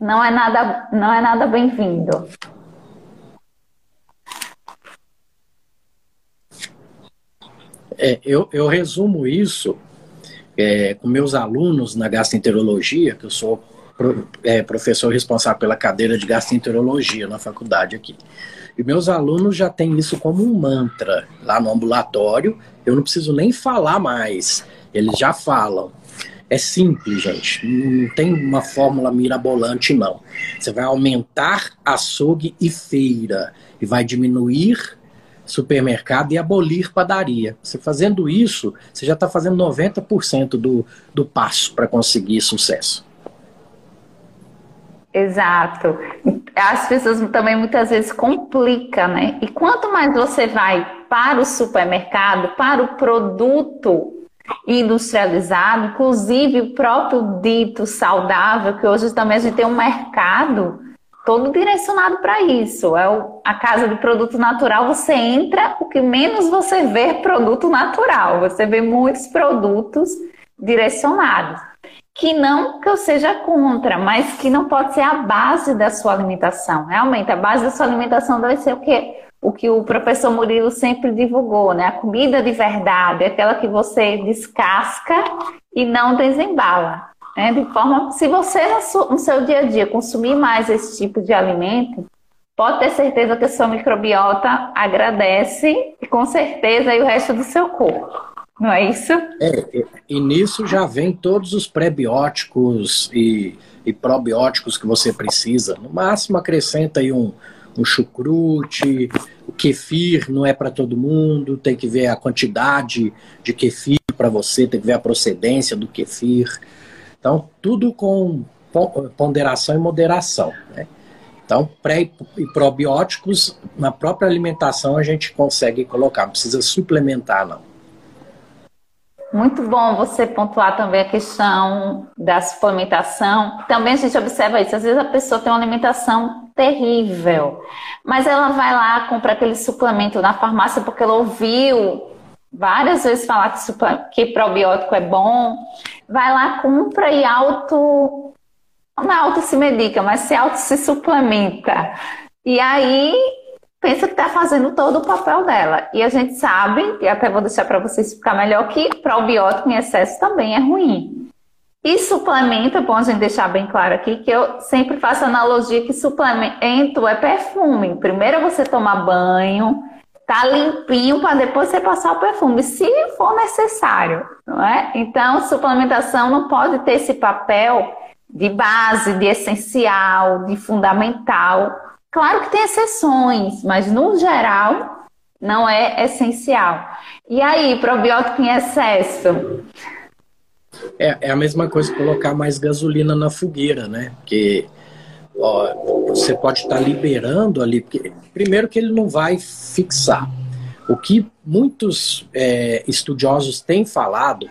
não 0.00 0.22
é 0.22 0.30
nada, 0.30 0.88
não 0.92 1.12
é 1.12 1.20
nada 1.20 1.46
bem-vindo. 1.46 2.28
É, 7.98 8.18
eu, 8.24 8.48
eu 8.52 8.66
resumo 8.66 9.26
isso 9.26 9.76
é, 10.56 10.94
com 10.94 11.08
meus 11.08 11.34
alunos 11.34 11.94
na 11.94 12.08
gastroenterologia, 12.08 13.14
que 13.14 13.24
eu 13.24 13.30
sou 13.30 13.62
pro, 13.96 14.26
é, 14.42 14.62
professor 14.62 15.12
responsável 15.12 15.58
pela 15.58 15.76
cadeira 15.76 16.18
de 16.18 16.26
gastroenterologia 16.26 17.26
na 17.26 17.38
faculdade 17.38 17.96
aqui. 17.96 18.16
E 18.76 18.82
meus 18.82 19.08
alunos 19.08 19.56
já 19.56 19.70
têm 19.70 19.98
isso 19.98 20.18
como 20.18 20.44
um 20.44 20.58
mantra 20.58 21.26
lá 21.42 21.58
no 21.60 21.70
ambulatório. 21.70 22.58
Eu 22.84 22.94
não 22.94 23.02
preciso 23.02 23.32
nem 23.32 23.50
falar 23.50 23.98
mais, 23.98 24.64
eles 24.92 25.18
já 25.18 25.32
falam. 25.32 25.90
É 26.48 26.58
simples, 26.58 27.22
gente. 27.22 27.66
Não 27.66 28.14
tem 28.14 28.32
uma 28.32 28.62
fórmula 28.62 29.10
mirabolante, 29.10 29.92
não. 29.92 30.20
Você 30.60 30.72
vai 30.72 30.84
aumentar 30.84 31.72
açougue 31.84 32.54
e 32.60 32.70
feira 32.70 33.52
e 33.80 33.86
vai 33.86 34.04
diminuir 34.04 34.96
supermercado 35.46 36.32
e 36.32 36.38
abolir 36.38 36.92
padaria. 36.92 37.56
Você 37.62 37.78
fazendo 37.78 38.28
isso, 38.28 38.74
você 38.92 39.06
já 39.06 39.14
está 39.14 39.28
fazendo 39.28 39.56
90% 39.56 40.50
do, 40.50 40.84
do 41.14 41.24
passo 41.24 41.72
para 41.74 41.86
conseguir 41.86 42.40
sucesso. 42.40 43.06
Exato. 45.14 45.98
As 46.54 46.88
pessoas 46.88 47.18
também 47.30 47.56
muitas 47.56 47.88
vezes 47.88 48.12
complicam, 48.12 49.08
né? 49.08 49.38
E 49.40 49.48
quanto 49.48 49.90
mais 49.90 50.12
você 50.12 50.46
vai 50.46 50.86
para 51.08 51.40
o 51.40 51.44
supermercado, 51.44 52.54
para 52.56 52.82
o 52.82 52.88
produto 52.96 54.12
industrializado, 54.66 55.86
inclusive 55.86 56.60
o 56.60 56.74
próprio 56.74 57.40
dito 57.40 57.86
saudável, 57.86 58.76
que 58.78 58.86
hoje 58.86 59.12
também 59.14 59.38
a 59.38 59.40
gente 59.40 59.54
tem 59.54 59.64
um 59.64 59.74
mercado 59.74 60.85
todo 61.26 61.50
direcionado 61.50 62.18
para 62.18 62.40
isso. 62.40 62.96
É 62.96 63.08
o, 63.08 63.42
a 63.44 63.54
casa 63.54 63.88
de 63.88 63.96
produto 63.96 64.38
natural, 64.38 64.86
você 64.86 65.12
entra, 65.12 65.76
o 65.80 65.86
que 65.86 66.00
menos 66.00 66.48
você 66.48 66.86
vê 66.86 67.08
é 67.08 67.14
produto 67.14 67.68
natural. 67.68 68.40
Você 68.40 68.64
vê 68.64 68.80
muitos 68.80 69.26
produtos 69.26 70.08
direcionados. 70.56 71.60
Que 72.14 72.32
não 72.32 72.80
que 72.80 72.88
eu 72.88 72.96
seja 72.96 73.34
contra, 73.40 73.98
mas 73.98 74.38
que 74.38 74.48
não 74.48 74.66
pode 74.66 74.94
ser 74.94 75.02
a 75.02 75.14
base 75.14 75.74
da 75.74 75.90
sua 75.90 76.14
alimentação. 76.14 76.86
Realmente, 76.86 77.30
a 77.30 77.36
base 77.36 77.64
da 77.64 77.70
sua 77.70 77.84
alimentação 77.84 78.40
deve 78.40 78.58
ser 78.58 78.72
o 78.72 78.80
quê? 78.80 79.22
O 79.42 79.52
que 79.52 79.68
o 79.68 79.82
professor 79.82 80.30
Murilo 80.30 80.70
sempre 80.70 81.12
divulgou, 81.12 81.74
né? 81.74 81.88
A 81.88 81.92
comida 81.92 82.42
de 82.42 82.52
verdade, 82.52 83.24
aquela 83.24 83.56
que 83.56 83.68
você 83.68 84.16
descasca 84.18 85.14
e 85.74 85.84
não 85.84 86.16
desembala. 86.16 87.10
Né? 87.36 87.52
De 87.52 87.64
forma, 87.72 88.12
se 88.12 88.26
você 88.26 88.60
no 89.10 89.18
seu 89.18 89.44
dia 89.44 89.60
a 89.60 89.62
dia 89.62 89.86
consumir 89.86 90.34
mais 90.34 90.70
esse 90.70 90.98
tipo 90.98 91.20
de 91.20 91.32
alimento, 91.32 92.06
pode 92.56 92.78
ter 92.78 92.90
certeza 92.90 93.36
que 93.36 93.44
a 93.44 93.48
sua 93.48 93.68
microbiota 93.68 94.72
agradece 94.74 95.94
e 96.00 96.06
com 96.06 96.24
certeza 96.24 96.90
aí 96.90 97.02
o 97.02 97.04
resto 97.04 97.34
do 97.34 97.44
seu 97.44 97.68
corpo. 97.68 98.26
Não 98.58 98.72
é 98.72 98.88
isso? 98.88 99.12
É, 99.12 99.84
e 100.08 100.18
nisso 100.18 100.66
já 100.66 100.86
vem 100.86 101.12
todos 101.12 101.52
os 101.52 101.66
pré-bióticos 101.66 103.10
e, 103.12 103.58
e 103.84 103.92
probióticos 103.92 104.78
que 104.78 104.86
você 104.86 105.12
precisa. 105.12 105.76
No 105.80 105.90
máximo 105.90 106.38
acrescenta 106.38 107.00
aí 107.00 107.12
um, 107.12 107.34
um 107.76 107.84
chucrute, 107.84 109.10
o 109.46 109.52
kefir 109.52 110.32
não 110.32 110.46
é 110.46 110.54
para 110.54 110.70
todo 110.70 110.96
mundo, 110.96 111.58
tem 111.58 111.76
que 111.76 111.86
ver 111.86 112.06
a 112.06 112.16
quantidade 112.16 113.12
de 113.42 113.52
kefir 113.52 113.98
para 114.16 114.30
você, 114.30 114.66
tem 114.66 114.80
que 114.80 114.86
ver 114.86 114.94
a 114.94 114.98
procedência 114.98 115.76
do 115.76 115.86
kefir. 115.86 116.58
Então, 117.26 117.48
tudo 117.60 117.92
com 117.92 118.44
ponderação 119.16 119.74
e 119.74 119.78
moderação. 119.78 120.52
Né? 120.72 120.86
Então, 121.44 121.68
pré 121.82 122.08
e 122.36 122.46
probióticos, 122.52 123.58
na 123.76 123.90
própria 123.90 124.28
alimentação 124.28 124.96
a 124.96 125.02
gente 125.02 125.32
consegue 125.32 125.84
colocar, 125.84 126.22
não 126.22 126.30
precisa 126.30 126.62
suplementar, 126.62 127.44
não. 127.44 127.62
Muito 129.32 129.60
bom 129.62 129.96
você 129.96 130.24
pontuar 130.24 130.76
também 130.76 131.00
a 131.00 131.08
questão 131.08 132.06
da 132.16 132.40
suplementação. 132.40 133.58
Também 133.66 133.94
a 133.94 133.96
gente 133.96 134.16
observa 134.16 134.60
isso. 134.60 134.76
Às 134.76 134.84
vezes 134.84 134.96
a 134.96 135.04
pessoa 135.04 135.40
tem 135.40 135.50
uma 135.50 135.58
alimentação 135.58 136.48
terrível, 136.54 137.60
mas 138.04 138.24
ela 138.24 138.50
vai 138.50 138.72
lá, 138.72 139.08
compra 139.08 139.32
aquele 139.32 139.56
suplemento 139.56 140.22
na 140.22 140.32
farmácia 140.32 140.80
porque 140.80 141.02
ela 141.02 141.14
ouviu 141.14 142.14
várias 142.52 143.04
vezes 143.04 143.26
falar 143.26 143.50
que, 143.50 143.72
que 144.12 144.32
probiótico 144.32 144.94
é 144.94 145.00
bom, 145.00 145.56
vai 146.08 146.32
lá, 146.32 146.60
compra 146.60 147.10
e 147.10 147.24
auto. 147.24 148.32
Não 148.98 149.12
é 149.12 149.16
auto 149.16 149.40
se 149.42 149.56
medica, 149.56 150.02
mas 150.02 150.20
se 150.20 150.34
auto 150.34 150.56
se 150.56 150.76
suplementa. 150.78 151.94
E 152.44 152.58
aí 152.58 153.14
pensa 153.80 154.06
que 154.06 154.14
está 154.14 154.28
fazendo 154.28 154.72
todo 154.72 154.98
o 154.98 155.06
papel 155.06 155.44
dela. 155.44 155.88
E 155.92 156.02
a 156.02 156.08
gente 156.08 156.34
sabe, 156.34 156.98
e 157.00 157.08
até 157.08 157.28
vou 157.28 157.40
deixar 157.40 157.64
para 157.64 157.78
vocês 157.78 158.14
ficar 158.14 158.34
melhor, 158.34 158.68
que 158.68 158.88
probiótico 158.96 159.68
em 159.68 159.76
excesso 159.76 160.18
também 160.18 160.54
é 160.54 160.58
ruim. 160.58 161.30
E 161.84 161.98
suplemento, 161.98 162.78
é 162.78 162.80
bom 162.80 162.94
a 162.94 163.02
gente 163.02 163.18
deixar 163.18 163.48
bem 163.48 163.66
claro 163.68 163.94
aqui, 163.94 164.16
que 164.16 164.30
eu 164.30 164.60
sempre 164.60 164.96
faço 164.96 165.24
analogia 165.24 165.86
que 165.86 165.92
suplemento 165.92 167.06
é 167.06 167.14
perfume. 167.14 167.94
Primeiro 167.96 168.40
você 168.40 168.64
toma 168.64 168.96
banho, 168.96 169.84
tá 170.26 170.44
limpinho 170.44 171.20
para 171.20 171.36
depois 171.36 171.68
você 171.68 171.80
passar 171.80 172.12
o 172.12 172.20
perfume, 172.20 172.62
se 172.62 172.90
for 173.16 173.34
necessário, 173.36 174.26
não 174.46 174.62
é? 174.62 174.90
Então, 174.94 175.48
suplementação 175.48 176.30
não 176.30 176.48
pode 176.48 176.80
ter 176.80 176.94
esse 176.94 177.14
papel 177.14 177.96
de 178.28 178.48
base, 178.48 179.14
de 179.14 179.26
essencial, 179.26 180.44
de 180.44 180.56
fundamental. 180.56 181.74
Claro 182.10 182.40
que 182.40 182.50
tem 182.50 182.64
exceções, 182.64 183.62
mas 183.62 183.90
no 183.90 184.18
geral 184.18 185.06
não 185.40 185.68
é 185.68 186.04
essencial. 186.04 186.84
E 187.28 187.40
aí, 187.40 187.78
probiótico 187.78 188.42
em 188.42 188.48
excesso? 188.48 189.64
É, 190.98 191.28
é 191.28 191.30
a 191.30 191.36
mesma 191.36 191.68
coisa 191.68 191.94
colocar 191.94 192.34
mais 192.34 192.58
gasolina 192.58 193.14
na 193.14 193.30
fogueira, 193.30 193.86
né? 193.86 194.12
Porque 194.16 194.66
ó, 195.38 196.06
você 196.08 196.34
pode 196.34 196.60
estar 196.60 196.80
liberando 196.80 197.62
ali, 197.62 197.80
porque, 197.80 198.12
primeiro 198.32 198.68
que 198.68 198.78
ele 198.78 198.92
não 198.92 199.08
vai 199.08 199.38
fixar. 199.38 200.30
O 200.88 200.96
que 200.96 201.26
muitos 201.44 202.28
é, 202.32 202.84
estudiosos 202.86 203.60
têm 203.60 203.84
falado, 203.84 204.48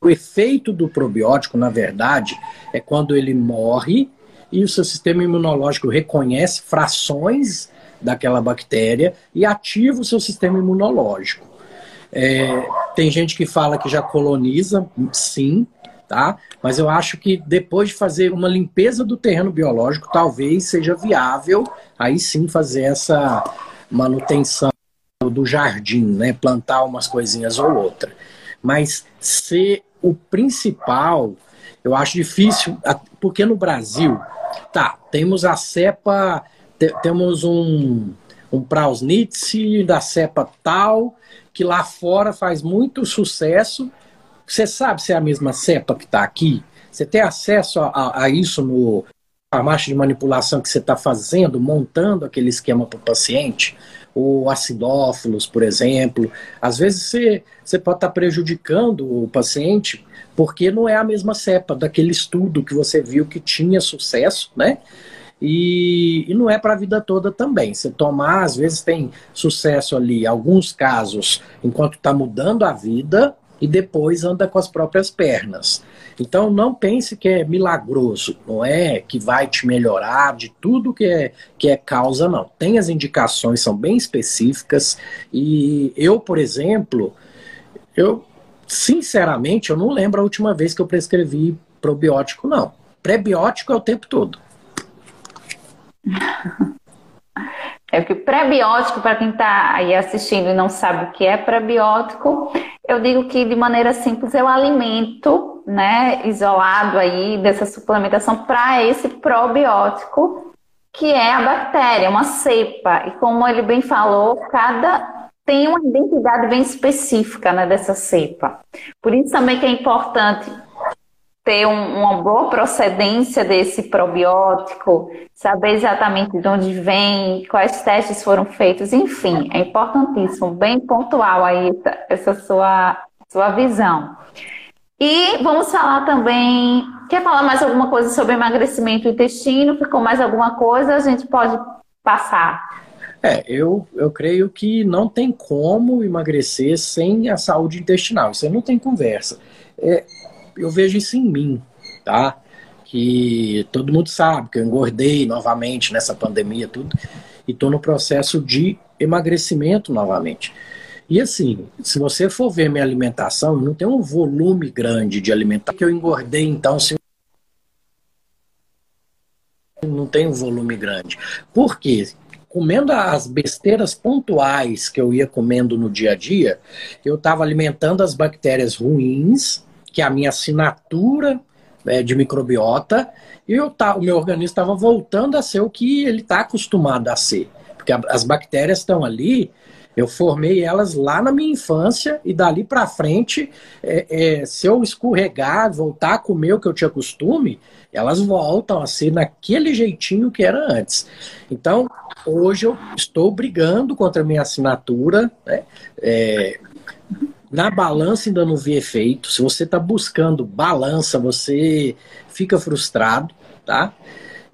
o 0.00 0.10
efeito 0.10 0.72
do 0.72 0.88
probiótico, 0.88 1.56
na 1.56 1.70
verdade, 1.70 2.36
é 2.72 2.80
quando 2.80 3.16
ele 3.16 3.34
morre 3.34 4.08
e 4.50 4.62
o 4.62 4.68
seu 4.68 4.84
sistema 4.84 5.22
imunológico 5.22 5.88
reconhece 5.88 6.62
frações 6.62 7.70
daquela 8.00 8.40
bactéria 8.40 9.14
e 9.34 9.44
ativa 9.44 10.00
o 10.00 10.04
seu 10.04 10.20
sistema 10.20 10.58
imunológico. 10.58 11.46
É, 12.12 12.66
tem 12.94 13.10
gente 13.10 13.36
que 13.36 13.46
fala 13.46 13.78
que 13.78 13.88
já 13.88 14.00
coloniza, 14.00 14.86
sim, 15.12 15.66
tá? 16.08 16.36
Mas 16.62 16.78
eu 16.78 16.88
acho 16.88 17.16
que 17.16 17.42
depois 17.46 17.90
de 17.90 17.94
fazer 17.94 18.32
uma 18.32 18.48
limpeza 18.48 19.04
do 19.04 19.16
terreno 19.16 19.50
biológico, 19.50 20.10
talvez 20.12 20.64
seja 20.64 20.94
viável 20.94 21.64
aí 21.98 22.18
sim 22.18 22.48
fazer 22.48 22.82
essa 22.82 23.42
manutenção 23.90 24.70
do 25.30 25.44
jardim, 25.44 26.04
né? 26.04 26.32
Plantar 26.32 26.84
umas 26.84 27.06
coisinhas 27.06 27.58
ou 27.58 27.74
outra. 27.74 28.12
Mas 28.62 29.06
ser 29.20 29.82
o 30.02 30.14
principal, 30.14 31.34
eu 31.82 31.94
acho 31.94 32.14
difícil, 32.14 32.78
porque 33.20 33.44
no 33.44 33.56
Brasil, 33.56 34.20
tá, 34.72 34.98
temos 35.10 35.44
a 35.44 35.56
cepa, 35.56 36.44
temos 37.02 37.44
um, 37.44 38.12
um 38.52 38.62
Prausnitz 38.62 39.52
da 39.86 40.00
cepa 40.00 40.48
tal, 40.62 41.16
que 41.52 41.64
lá 41.64 41.82
fora 41.82 42.32
faz 42.32 42.62
muito 42.62 43.04
sucesso, 43.06 43.90
você 44.46 44.66
sabe 44.66 45.02
se 45.02 45.12
é 45.12 45.16
a 45.16 45.20
mesma 45.20 45.52
cepa 45.52 45.94
que 45.94 46.04
está 46.04 46.22
aqui? 46.22 46.62
Você 46.90 47.04
tem 47.04 47.20
acesso 47.20 47.80
a, 47.80 47.88
a, 47.88 48.24
a 48.24 48.28
isso 48.30 48.62
no 48.62 49.04
farmácia 49.52 49.92
de 49.92 49.94
manipulação 49.94 50.60
que 50.60 50.68
você 50.68 50.78
está 50.78 50.96
fazendo, 50.96 51.60
montando 51.60 52.24
aquele 52.24 52.48
esquema 52.48 52.86
para 52.86 52.98
o 52.98 53.02
paciente? 53.02 53.76
O 54.14 54.48
acidófilos, 54.48 55.46
por 55.46 55.62
exemplo. 55.62 56.30
Às 56.60 56.78
vezes 56.78 57.02
você, 57.02 57.42
você 57.64 57.78
pode 57.78 57.98
estar 57.98 58.08
tá 58.08 58.12
prejudicando 58.12 59.24
o 59.24 59.28
paciente 59.28 60.04
porque 60.34 60.70
não 60.70 60.88
é 60.88 60.96
a 60.96 61.04
mesma 61.04 61.34
cepa 61.34 61.74
daquele 61.74 62.10
estudo 62.10 62.62
que 62.62 62.74
você 62.74 63.02
viu 63.02 63.26
que 63.26 63.40
tinha 63.40 63.80
sucesso, 63.80 64.50
né? 64.56 64.78
E, 65.40 66.24
e, 66.28 66.34
não 66.34 66.48
é 66.48 66.58
para 66.58 66.72
a 66.72 66.76
vida 66.76 67.00
toda 67.00 67.30
também. 67.30 67.74
Você 67.74 67.90
tomar, 67.90 68.42
às 68.42 68.56
vezes 68.56 68.80
tem 68.80 69.10
sucesso 69.34 69.96
ali, 69.96 70.26
alguns 70.26 70.72
casos, 70.72 71.42
enquanto 71.62 71.96
está 71.96 72.12
mudando 72.12 72.64
a 72.64 72.72
vida, 72.72 73.36
e 73.60 73.66
depois 73.66 74.24
anda 74.24 74.46
com 74.46 74.58
as 74.58 74.68
próprias 74.68 75.10
pernas. 75.10 75.82
Então 76.18 76.50
não 76.50 76.74
pense 76.74 77.16
que 77.16 77.28
é 77.28 77.44
milagroso, 77.44 78.38
não 78.46 78.64
é 78.64 79.00
que 79.00 79.18
vai 79.18 79.46
te 79.46 79.66
melhorar 79.66 80.34
de 80.34 80.48
tudo 80.60 80.94
que 80.94 81.04
é, 81.04 81.32
que 81.58 81.68
é 81.68 81.76
causa, 81.76 82.28
não. 82.28 82.50
Tem 82.58 82.78
as 82.78 82.88
indicações, 82.88 83.60
são 83.60 83.76
bem 83.76 83.96
específicas, 83.96 84.98
e 85.32 85.92
eu, 85.96 86.18
por 86.18 86.38
exemplo, 86.38 87.14
eu 87.96 88.24
sinceramente 88.66 89.70
eu 89.70 89.76
não 89.76 89.90
lembro 89.90 90.20
a 90.20 90.24
última 90.24 90.52
vez 90.54 90.74
que 90.74 90.82
eu 90.82 90.86
prescrevi 90.86 91.56
probiótico, 91.80 92.48
não. 92.48 92.72
Prebiótico 93.02 93.72
é 93.72 93.76
o 93.76 93.80
tempo 93.80 94.06
todo. 94.06 94.38
É 97.90 98.02
que 98.02 98.14
prebiótico, 98.14 99.00
para 99.00 99.16
quem 99.16 99.30
está 99.30 99.74
aí 99.74 99.94
assistindo 99.94 100.48
e 100.48 100.54
não 100.54 100.68
sabe 100.68 101.04
o 101.04 101.12
que 101.12 101.24
é 101.24 101.36
prebiótico, 101.36 102.52
eu 102.86 103.00
digo 103.00 103.24
que 103.24 103.44
de 103.44 103.54
maneira 103.54 103.92
simples 103.92 104.34
é 104.34 104.42
o 104.42 104.48
alimento, 104.48 105.62
né, 105.66 106.22
isolado 106.24 106.98
aí 106.98 107.38
dessa 107.38 107.64
suplementação 107.64 108.44
para 108.44 108.82
esse 108.82 109.08
probiótico, 109.08 110.52
que 110.92 111.12
é 111.12 111.32
a 111.32 111.42
bactéria, 111.42 112.10
uma 112.10 112.24
cepa. 112.24 113.04
E 113.06 113.10
como 113.12 113.46
ele 113.46 113.62
bem 113.62 113.80
falou, 113.80 114.36
cada 114.50 115.30
tem 115.44 115.68
uma 115.68 115.78
identidade 115.78 116.48
bem 116.48 116.60
específica 116.60 117.52
né, 117.52 117.66
dessa 117.66 117.94
cepa. 117.94 118.60
Por 119.00 119.14
isso 119.14 119.30
também 119.30 119.60
que 119.60 119.66
é 119.66 119.70
importante 119.70 120.50
ter 121.46 121.64
um, 121.64 122.00
uma 122.00 122.20
boa 122.22 122.50
procedência 122.50 123.44
desse 123.44 123.84
probiótico, 123.84 125.08
saber 125.32 125.74
exatamente 125.74 126.36
de 126.36 126.48
onde 126.48 126.72
vem, 126.72 127.44
quais 127.44 127.82
testes 127.82 128.24
foram 128.24 128.44
feitos, 128.44 128.92
enfim, 128.92 129.48
é 129.52 129.60
importantíssimo, 129.60 130.50
bem 130.50 130.80
pontual 130.80 131.44
aí 131.44 131.70
essa 132.08 132.34
sua, 132.34 133.00
sua 133.28 133.50
visão. 133.50 134.16
E 134.98 135.40
vamos 135.40 135.70
falar 135.70 136.04
também. 136.04 136.82
Quer 137.08 137.22
falar 137.22 137.44
mais 137.44 137.62
alguma 137.62 137.90
coisa 137.90 138.08
sobre 138.08 138.34
emagrecimento 138.34 139.04
do 139.04 139.10
intestino? 139.10 139.78
Ficou 139.78 140.00
mais 140.00 140.20
alguma 140.20 140.56
coisa? 140.56 140.96
A 140.96 141.00
gente 141.00 141.28
pode 141.28 141.56
passar. 142.02 142.82
É, 143.22 143.44
eu, 143.46 143.86
eu 143.94 144.10
creio 144.10 144.48
que 144.48 144.82
não 144.82 145.08
tem 145.08 145.30
como 145.30 146.02
emagrecer 146.02 146.76
sem 146.76 147.28
a 147.28 147.36
saúde 147.36 147.78
intestinal. 147.78 148.32
Isso 148.32 148.46
aí 148.46 148.50
não 148.50 148.62
tem 148.62 148.78
conversa. 148.78 149.38
É, 149.78 150.04
eu 150.56 150.70
vejo 150.70 150.96
isso 150.96 151.16
em 151.16 151.24
mim, 151.24 151.62
tá? 152.04 152.40
que 152.86 153.66
todo 153.72 153.92
mundo 153.92 154.08
sabe 154.08 154.48
que 154.48 154.58
eu 154.58 154.64
engordei 154.64 155.26
novamente 155.26 155.92
nessa 155.92 156.14
pandemia, 156.14 156.68
tudo, 156.68 156.96
e 157.46 157.50
estou 157.50 157.68
no 157.68 157.80
processo 157.80 158.40
de 158.40 158.78
emagrecimento 158.98 159.92
novamente. 159.92 160.54
E 161.10 161.20
assim, 161.20 161.66
se 161.82 161.98
você 161.98 162.30
for 162.30 162.48
ver 162.48 162.70
minha 162.70 162.84
alimentação, 162.84 163.56
não 163.56 163.74
tem 163.74 163.86
um 163.86 164.00
volume 164.00 164.70
grande 164.70 165.20
de 165.20 165.32
alimentação 165.32 165.76
que 165.76 165.84
eu 165.84 165.90
engordei, 165.90 166.44
então 166.44 166.78
se 166.78 166.94
não 169.82 170.06
tem 170.06 170.26
um 170.26 170.32
volume 170.32 170.76
grande. 170.76 171.18
Por 171.52 171.78
quê? 171.78 172.08
Comendo 172.48 172.92
as 172.92 173.26
besteiras 173.26 173.94
pontuais 173.94 174.88
que 174.88 175.00
eu 175.00 175.12
ia 175.12 175.26
comendo 175.26 175.76
no 175.76 175.90
dia 175.90 176.12
a 176.12 176.14
dia, 176.14 176.58
eu 177.04 177.16
estava 177.16 177.42
alimentando 177.42 178.02
as 178.02 178.14
bactérias 178.14 178.76
ruins, 178.76 179.64
que 179.96 180.02
é 180.02 180.04
a 180.04 180.10
minha 180.10 180.28
assinatura 180.28 181.40
é, 181.86 182.02
de 182.02 182.14
microbiota, 182.14 183.08
e 183.48 183.54
eu 183.54 183.70
tá, 183.70 183.96
o 183.96 184.02
meu 184.02 184.18
organismo 184.18 184.44
estava 184.44 184.74
voltando 184.74 185.38
a 185.38 185.42
ser 185.42 185.60
o 185.60 185.70
que 185.70 186.04
ele 186.04 186.20
está 186.20 186.40
acostumado 186.40 187.08
a 187.08 187.16
ser. 187.16 187.48
Porque 187.78 187.90
a, 187.90 188.02
as 188.10 188.22
bactérias 188.22 188.80
estão 188.80 189.02
ali 189.02 189.50
eu 189.96 190.06
formei 190.06 190.62
elas 190.62 190.92
lá 190.92 191.22
na 191.22 191.32
minha 191.32 191.54
infância 191.54 192.20
e 192.22 192.34
dali 192.34 192.62
para 192.62 192.86
frente, 192.86 193.50
é, 193.82 194.40
é, 194.40 194.44
se 194.44 194.66
eu 194.66 194.82
escorregar, 194.82 195.72
voltar 195.72 196.16
a 196.16 196.18
comer 196.18 196.52
o 196.52 196.60
que 196.60 196.68
eu 196.68 196.74
tinha 196.74 196.90
costume, 196.90 197.58
elas 197.90 198.20
voltam 198.20 198.82
a 198.82 198.86
ser 198.86 199.10
naquele 199.10 199.74
jeitinho 199.74 200.30
que 200.30 200.44
era 200.44 200.70
antes. 200.70 201.06
Então, 201.50 201.88
hoje 202.26 202.66
eu 202.66 202.76
estou 202.94 203.30
brigando 203.30 203.96
contra 203.96 204.20
a 204.20 204.24
minha 204.24 204.42
assinatura. 204.42 205.32
Né? 205.46 205.62
É, 206.02 206.60
na 207.50 207.70
balança 207.70 208.28
ainda 208.28 208.44
não 208.44 208.56
vi 208.56 208.74
efeito. 208.74 209.30
Se 209.30 209.42
você 209.42 209.64
está 209.64 209.78
buscando 209.78 210.44
balança, 210.44 211.18
você 211.18 211.94
fica 212.28 212.58
frustrado, 212.58 213.34
tá? 213.64 213.94